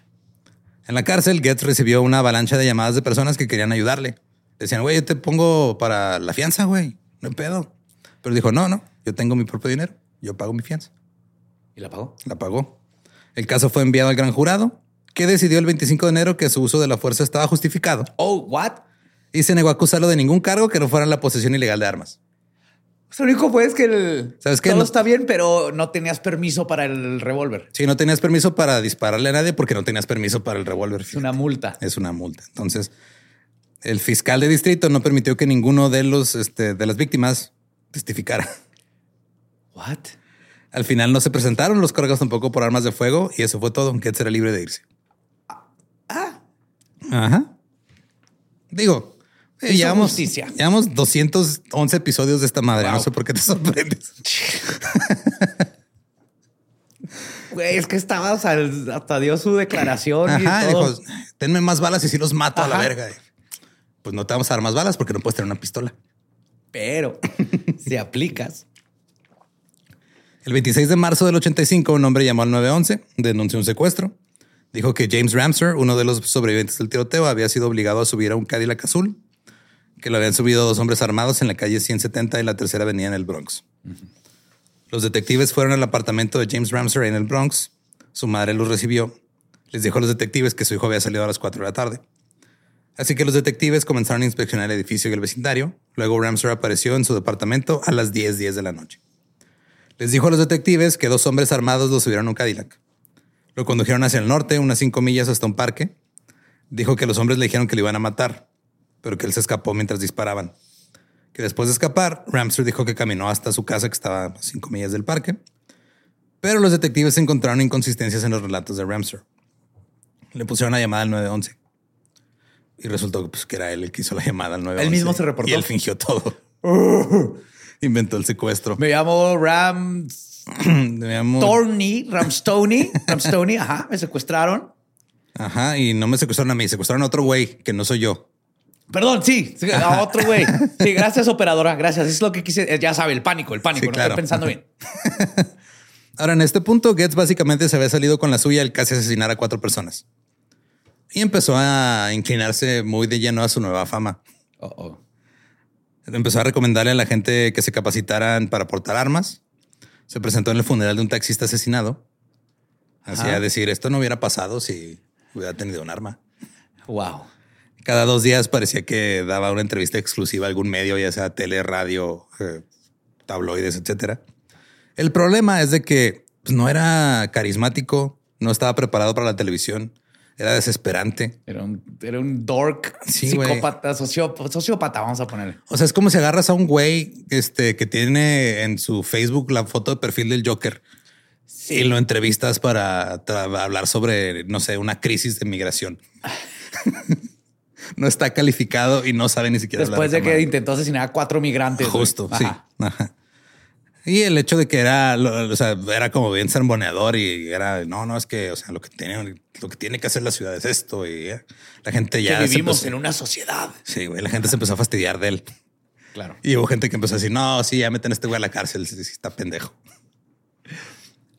En 0.88 0.95
la 0.95 1.04
cárcel, 1.04 1.41
Getz 1.41 1.62
recibió 1.62 2.01
una 2.01 2.19
avalancha 2.19 2.58
de 2.58 2.65
llamadas 2.65 2.95
de 2.95 3.01
personas 3.01 3.38
que 3.38 3.47
querían 3.47 3.71
ayudarle. 3.71 4.15
Decían, 4.58 4.82
güey, 4.82 4.95
yo 4.95 5.06
te 5.06 5.15
pongo 5.15 5.77
para 5.77 6.19
la 6.19 6.34
fianza, 6.34 6.65
güey. 6.65 6.97
No 7.21 7.30
hay 7.30 7.36
pedo. 7.36 7.73
Pero 8.21 8.36
dijo, 8.36 8.51
no, 8.51 8.67
no, 8.67 8.84
yo 9.06 9.16
tengo 9.16 9.36
mi 9.36 9.46
propio 9.46 9.70
dinero. 9.70 9.94
Yo 10.22 10.38
pago 10.38 10.54
mi 10.54 10.62
fianza. 10.62 10.92
¿Y 11.76 11.82
la 11.82 11.90
pagó? 11.90 12.16
La 12.26 12.38
pagó. 12.38 12.80
El 13.36 13.48
caso 13.48 13.70
fue 13.70 13.82
enviado 13.82 14.10
al 14.10 14.16
gran 14.16 14.32
jurado, 14.32 14.82
que 15.14 15.26
decidió 15.26 15.58
el 15.60 15.66
25 15.66 16.06
de 16.06 16.10
enero 16.10 16.38
que 16.38 16.50
su 16.50 16.62
uso 16.62 16.80
de 16.80 16.88
la 16.88 16.98
fuerza 16.98 17.24
estaba 17.24 17.48
justificado. 17.48 18.06
Oh, 18.18 18.38
what? 18.48 18.74
Y 19.34 19.44
se 19.44 19.56
negó 19.56 19.70
a 19.70 19.74
acusarlo 19.74 20.08
de 20.08 20.16
ningún 20.16 20.42
cargo 20.42 20.68
que 20.68 20.80
no 20.80 20.90
fuera 20.90 21.06
la 21.06 21.20
posesión 21.20 21.56
ilegal 21.56 21.80
de 21.80 21.86
armas. 21.86 22.20
Lo 23.18 23.26
único 23.26 23.52
fue 23.52 23.66
es 23.66 23.74
que 23.74 23.84
el 23.86 24.38
¿Sabes 24.40 24.62
todo 24.62 24.84
está 24.84 25.04
bien, 25.04 25.26
pero 25.26 25.72
no 25.74 25.90
tenías 25.90 26.20
permiso 26.20 26.66
para 26.66 26.86
el 26.86 27.20
revólver. 27.20 27.68
Sí, 27.74 27.86
no 27.86 27.98
tenías 27.98 28.22
permiso 28.22 28.56
para 28.56 28.82
dispararle 28.82 29.30
a 29.30 29.34
nadie 29.34 29.54
porque 29.54 29.74
no 29.74 29.84
tenías 29.84 30.06
permiso 30.06 30.44
para 30.44 30.60
el 30.60 30.66
revólver. 30.66 31.02
Es 31.02 31.16
una 31.16 31.34
multa. 31.34 31.78
Es 31.82 31.98
una 31.98 32.14
multa. 32.14 32.44
Entonces, 32.48 32.92
el 33.84 34.00
fiscal 34.00 34.40
de 34.40 34.48
distrito 34.48 34.90
no 34.90 35.02
permitió 35.02 35.36
que 35.36 35.46
ninguno 35.46 35.90
de 35.90 36.04
los 36.04 36.36
este, 36.36 36.74
de 36.74 36.86
las 36.86 36.96
víctimas 36.96 37.54
testificara. 37.92 38.50
What? 39.74 39.98
Al 40.72 40.86
final 40.86 41.12
no 41.12 41.20
se 41.22 41.30
presentaron 41.30 41.82
los 41.82 41.92
cargos 41.94 42.20
tampoco 42.20 42.52
por 42.52 42.64
armas 42.64 42.84
de 42.84 42.92
fuego 42.92 43.30
y 43.38 43.44
eso 43.44 43.60
fue 43.60 43.72
todo. 43.72 43.90
aunque 43.90 44.14
será 44.14 44.30
libre 44.30 44.52
de 44.52 44.64
irse. 44.64 44.82
Ah. 46.08 46.42
Ajá. 47.12 47.58
Digo, 48.70 49.18
eh, 49.62 49.76
llevamos, 49.76 50.16
llevamos 50.16 50.96
211 50.96 51.98
episodios 51.98 52.40
de 52.40 52.46
esta 52.46 52.62
madre. 52.62 52.90
No 52.90 53.00
sé 53.00 53.12
por 53.12 53.24
qué 53.24 53.34
te 53.34 53.42
sorprendes. 53.42 54.14
Güey, 57.52 57.78
es 57.78 57.86
que 57.86 57.98
estaba, 57.98 58.32
hasta 58.32 59.20
dio 59.20 59.38
su 59.38 59.56
declaración. 59.56 60.30
Ajá, 60.30 60.70
y 60.70 60.72
todo. 60.72 60.94
dijo, 60.94 61.04
tenme 61.38 61.60
más 61.60 61.82
balas 61.82 62.04
y 62.04 62.10
si 62.10 62.18
los 62.18 62.34
mato 62.34 62.64
a 62.64 62.68
la 62.68 62.78
verga. 62.78 63.10
Pues 64.02 64.16
no 64.16 64.26
te 64.26 64.34
vamos 64.34 64.50
a 64.50 64.54
dar 64.54 64.62
más 64.62 64.74
balas 64.74 64.98
porque 64.98 65.14
no 65.14 65.20
puedes 65.20 65.36
tener 65.36 65.52
una 65.52 65.60
pistola. 65.60 65.94
Pero 66.72 67.20
si 67.86 67.98
aplicas. 67.98 68.68
El 70.43 70.54
26 70.54 70.89
de 70.89 70.95
marzo 70.95 71.27
del 71.27 71.36
85, 71.36 71.93
un 71.93 72.04
hombre 72.04 72.25
llamó 72.25 72.41
al 72.41 72.49
911, 72.49 73.04
denunció 73.17 73.60
un 73.60 73.65
secuestro. 73.65 74.12
Dijo 74.73 74.95
que 74.95 75.08
James 75.08 75.34
Ramser, 75.34 75.75
uno 75.75 75.95
de 75.95 76.04
los 76.04 76.17
sobrevivientes 76.27 76.80
del 76.80 76.89
tiroteo, 76.89 77.27
había 77.27 77.47
sido 77.47 77.67
obligado 77.67 78.01
a 78.01 78.06
subir 78.06 78.32
a 78.32 78.36
un 78.36 78.45
Cadillac 78.45 78.84
azul, 78.84 79.15
que 80.01 80.10
lo 80.10 80.17
habían 80.17 80.34
subido 80.34 80.65
dos 80.65 80.80
hombres 80.80 81.04
armados 81.04 81.43
en 81.43 81.47
la 81.47 81.54
calle 81.54 81.80
170 81.80 82.39
y 82.39 82.43
la 82.43 82.58
tercera 82.58 82.86
avenida 82.86 83.08
en 83.08 83.13
el 83.13 83.23
Bronx. 83.23 83.65
Los 84.89 85.04
detectives 85.04 85.54
fueron 85.54 85.73
al 85.73 85.84
apartamento 85.84 86.39
de 86.39 86.47
James 86.49 86.71
Ramser 86.71 87.04
en 87.04 87.13
el 87.13 87.25
Bronx. 87.25 87.69
Su 88.12 88.25
madre 88.25 88.56
los 88.56 88.67
recibió. 88.67 89.13
Les 89.69 89.84
dijo 89.84 89.99
a 89.99 90.01
los 90.01 90.10
detectives 90.10 90.56
que 90.56 90.65
su 90.65 90.73
hijo 90.73 90.88
había 90.88 91.01
salido 91.01 91.23
a 91.23 91.27
las 91.27 91.38
4 91.38 91.62
de 91.62 91.67
la 91.67 91.73
tarde. 91.73 92.01
Así 92.97 93.13
que 93.13 93.25
los 93.25 93.36
detectives 93.36 93.86
comenzaron 93.86 94.23
a 94.23 94.25
inspeccionar 94.25 94.71
el 94.71 94.75
edificio 94.75 95.12
y 95.12 95.13
el 95.13 95.19
vecindario. 95.19 95.75
Luego 95.93 96.19
Ramser 96.19 96.49
apareció 96.49 96.95
en 96.95 97.06
su 97.06 97.13
departamento 97.13 97.82
a 97.86 97.91
las 97.91 98.12
10:10 98.12 98.38
10 98.38 98.56
de 98.56 98.62
la 98.63 98.71
noche. 98.71 98.99
Les 100.02 100.12
dijo 100.12 100.26
a 100.26 100.32
los 100.32 100.40
detectives 100.40 100.98
que 100.98 101.10
dos 101.10 101.28
hombres 101.28 101.52
armados 101.52 101.92
lo 101.92 102.00
subieron 102.00 102.26
a 102.26 102.30
un 102.32 102.34
Cadillac. 102.34 102.80
Lo 103.54 103.66
condujeron 103.66 104.04
hacia 104.04 104.20
el 104.20 104.28
norte, 104.28 104.58
unas 104.58 104.80
cinco 104.80 105.00
millas 105.00 105.30
hasta 105.30 105.46
un 105.46 105.54
parque. 105.54 105.96
Dijo 106.72 106.96
que 106.96 107.06
los 107.06 107.20
hombres 107.20 107.38
le 107.38 107.46
dijeron 107.46 107.68
que 107.68 107.76
le 107.76 107.84
iban 107.84 107.96
a 107.96 108.00
matar, 108.00 108.50
pero 109.02 109.20
que 109.20 109.28
él 109.28 109.34
se 109.34 109.40
escapó 109.40 109.76
mientras 109.76 110.00
disparaban. 110.00 110.56
Que 111.34 111.44
después 111.44 111.70
de 111.70 111.74
escapar, 111.74 112.26
Ramser 112.26 112.66
dijo 112.66 112.84
que 112.84 112.96
caminó 112.96 113.30
hasta 113.30 113.52
su 113.52 113.64
casa 113.64 113.90
que 113.90 113.94
estaba 113.94 114.26
a 114.26 114.42
cinco 114.42 114.72
millas 114.72 114.92
del 114.92 115.04
parque. 115.04 115.36
Pero 116.40 116.60
los 116.62 116.72
detectives 116.72 117.20
encontraron 117.20 117.62
inconsistencias 117.62 118.24
en 118.24 118.32
los 118.32 118.42
relatos 118.42 118.78
de 118.78 118.86
Ramser. 118.86 119.24
Le 120.34 120.46
pusieron 120.46 120.72
una 120.74 120.80
llamada 120.80 121.04
al 121.04 121.12
911. 121.12 121.60
Y 122.80 122.88
resultó 122.88 123.30
pues, 123.30 123.46
que 123.46 123.56
era 123.56 123.72
él 123.72 123.84
el 123.84 123.92
que 123.92 124.02
hizo 124.02 124.16
la 124.16 124.26
llamada 124.26 124.56
al 124.56 124.64
911. 124.64 124.84
Él 124.84 124.90
mismo 124.90 125.14
se 125.14 125.22
reportó. 125.22 125.52
Y 125.52 125.54
él 125.54 125.62
fingió 125.62 125.96
todo. 125.96 126.36
Inventó 127.86 128.17
el 128.17 128.26
secuestro. 128.26 128.78
Me 128.78 128.89
llamo 128.89 129.38
Ram 129.38 130.08
Me 130.65 131.08
llamo- 131.08 131.39
Torney, 131.39 132.08
Ramstony, 132.10 132.89
Ramstony, 133.08 133.58
ajá, 133.58 133.88
me 133.89 133.98
secuestraron. 133.98 134.74
Ajá, 135.38 135.78
y 135.78 135.94
no 135.94 136.08
me 136.08 136.17
secuestraron 136.17 136.52
a 136.52 136.56
mí, 136.56 136.67
secuestraron 136.67 137.04
a 137.04 137.06
otro 137.06 137.24
güey 137.24 137.58
que 137.60 137.74
no 137.74 137.86
soy 137.86 138.00
yo. 138.00 138.30
Perdón, 138.91 139.24
sí, 139.24 139.56
a 139.74 140.02
otro 140.02 140.26
güey. 140.26 140.46
Sí, 140.80 140.94
gracias, 140.94 141.30
operadora. 141.30 141.76
Gracias. 141.76 142.08
Es 142.08 142.22
lo 142.22 142.34
que 142.34 142.44
quise. 142.44 142.78
Ya 142.80 142.94
sabe, 142.94 143.13
el 143.13 143.22
pánico, 143.22 143.54
el 143.54 143.62
pánico. 143.62 143.84
Sí, 143.86 143.88
no 143.88 143.94
claro. 143.94 144.10
estoy 144.10 144.22
pensando 144.22 144.48
bien. 144.48 144.65
Ahora, 146.17 146.34
en 146.34 146.41
este 146.41 146.60
punto, 146.60 146.94
Getz 146.94 147.15
básicamente 147.15 147.70
se 147.70 147.78
había 147.78 147.88
salido 147.88 148.20
con 148.20 148.32
la 148.32 148.38
suya 148.38 148.62
el 148.62 148.74
casi 148.74 148.94
asesinar 148.94 149.32
a 149.32 149.38
cuatro 149.38 149.62
personas. 149.62 150.08
Y 151.13 151.22
empezó 151.22 151.56
a 151.56 152.10
inclinarse 152.13 152.84
muy 152.84 153.08
de 153.08 153.20
lleno 153.20 153.44
a 153.44 153.48
su 153.50 153.62
nueva 153.62 153.86
fama. 153.86 154.22
Oh, 154.60 154.74
oh. 154.76 155.00
Empezó 156.08 156.40
a 156.40 156.44
recomendarle 156.44 156.92
a 156.92 156.96
la 156.96 157.06
gente 157.06 157.54
que 157.54 157.62
se 157.62 157.72
capacitaran 157.72 158.48
para 158.48 158.68
portar 158.68 158.96
armas. 158.96 159.42
Se 160.08 160.20
presentó 160.20 160.52
en 160.52 160.58
el 160.58 160.64
funeral 160.64 160.96
de 160.96 161.02
un 161.02 161.10
taxista 161.10 161.46
asesinado. 161.46 162.06
Hacía 163.04 163.40
decir, 163.40 163.70
esto 163.70 163.90
no 163.90 163.98
hubiera 163.98 164.20
pasado 164.20 164.60
si 164.60 165.00
hubiera 165.34 165.54
tenido 165.54 165.82
un 165.82 165.90
arma. 165.90 166.20
Wow. 166.88 167.24
Cada 167.84 168.06
dos 168.06 168.22
días 168.22 168.48
parecía 168.48 168.86
que 168.86 169.24
daba 169.26 169.52
una 169.52 169.62
entrevista 169.62 169.98
exclusiva 169.98 170.46
a 170.46 170.50
algún 170.50 170.70
medio, 170.70 170.98
ya 170.98 171.12
sea 171.12 171.32
tele, 171.32 171.64
radio, 171.64 172.28
eh, 172.40 172.62
tabloides, 173.26 173.76
etcétera. 173.76 174.22
El 174.96 175.12
problema 175.12 175.62
es 175.62 175.72
de 175.72 175.82
que 175.82 176.26
pues, 176.44 176.56
no 176.56 176.70
era 176.70 177.30
carismático, 177.32 178.20
no 178.40 178.52
estaba 178.52 178.76
preparado 178.76 179.16
para 179.16 179.26
la 179.26 179.36
televisión, 179.36 179.94
era 180.41 180.54
desesperante. 180.54 181.39
Era 181.45 181.63
un, 181.63 181.84
era 182.01 182.19
un 182.19 182.45
dork, 182.45 182.97
Sí, 183.06 183.30
psicópata, 183.30 183.93
socio- 183.93 184.34
sociópata, 184.49 185.01
vamos 185.01 185.19
a 185.19 185.27
ponerle. 185.27 185.58
O 185.69 185.77
sea, 185.77 185.86
es 185.86 185.93
como 185.93 186.10
si 186.10 186.17
agarras 186.17 186.49
a 186.49 186.54
un 186.54 186.67
güey 186.67 187.25
este, 187.30 187.75
que 187.75 187.86
tiene 187.86 188.63
en 188.63 188.77
su 188.80 189.04
Facebook 189.04 189.51
la 189.51 189.65
foto 189.65 189.91
de 189.91 189.97
perfil 189.97 190.30
del 190.30 190.43
Joker 190.45 190.82
y 191.69 191.84
lo 191.84 191.97
entrevistas 191.97 192.60
para 192.60 193.21
hablar 193.63 193.88
sobre, 193.88 194.43
no 194.45 194.60
sé, 194.60 194.77
una 194.77 194.99
crisis 194.99 195.39
de 195.39 195.45
migración. 195.45 195.99
no 197.95 198.08
está 198.08 198.34
calificado 198.34 199.06
y 199.06 199.13
no 199.13 199.30
sabe 199.30 199.49
ni 199.51 199.60
siquiera 199.60 199.86
Después 199.86 200.12
de 200.12 200.21
que 200.21 200.30
madre. 200.30 200.41
intentó 200.41 200.71
asesinar 200.73 201.04
a 201.10 201.12
cuatro 201.12 201.41
migrantes. 201.41 201.88
güey. 201.88 201.99
Justo, 202.01 202.30
sí. 202.38 202.43
Ajá. 202.43 202.65
Ajá. 202.80 203.13
Y 204.06 204.22
el 204.22 204.38
hecho 204.38 204.58
de 204.58 204.68
que 204.68 204.80
era, 204.80 205.16
o 205.18 205.56
sea, 205.56 205.78
era 205.94 206.12
como 206.12 206.32
bien 206.32 206.50
sermoneador 206.50 207.16
y 207.16 207.50
era, 207.52 207.86
no, 207.86 208.06
no, 208.08 208.18
es 208.18 208.26
que, 208.26 208.52
o 208.52 208.56
sea, 208.56 208.72
lo 208.72 208.82
que 208.82 208.90
tiene, 208.90 209.36
lo 209.62 209.70
que 209.70 209.76
tiene 209.76 210.00
que 210.00 210.08
hacer 210.08 210.24
la 210.24 210.32
ciudad 210.32 210.56
es 210.56 210.66
esto 210.66 211.06
y 211.06 211.30
eh, 211.30 211.46
la 211.84 211.92
gente 211.92 212.24
ya 212.24 212.40
que 212.40 212.46
vivimos 212.46 212.78
empezó- 212.78 212.88
en 212.88 212.94
una 212.96 213.14
sociedad. 213.14 213.70
Sí, 213.84 214.08
güey, 214.08 214.22
la 214.24 214.30
gente 214.30 214.48
se 214.48 214.56
empezó 214.56 214.74
a 214.74 214.78
fastidiar 214.78 215.20
de 215.20 215.28
él. 215.28 215.44
Claro. 216.14 216.36
Y 216.42 216.56
hubo 216.56 216.66
gente 216.68 216.90
que 216.90 216.96
empezó 216.96 217.14
a 217.14 217.18
decir, 217.18 217.32
no, 217.32 217.64
sí, 217.64 217.78
ya 217.78 217.92
meten 217.92 218.12
a 218.12 218.14
este 218.14 218.28
güey 218.28 218.38
a 218.38 218.40
la 218.40 218.50
cárcel, 218.50 218.88
sí, 218.88 219.00
está 219.00 219.30
pendejo. 219.30 219.74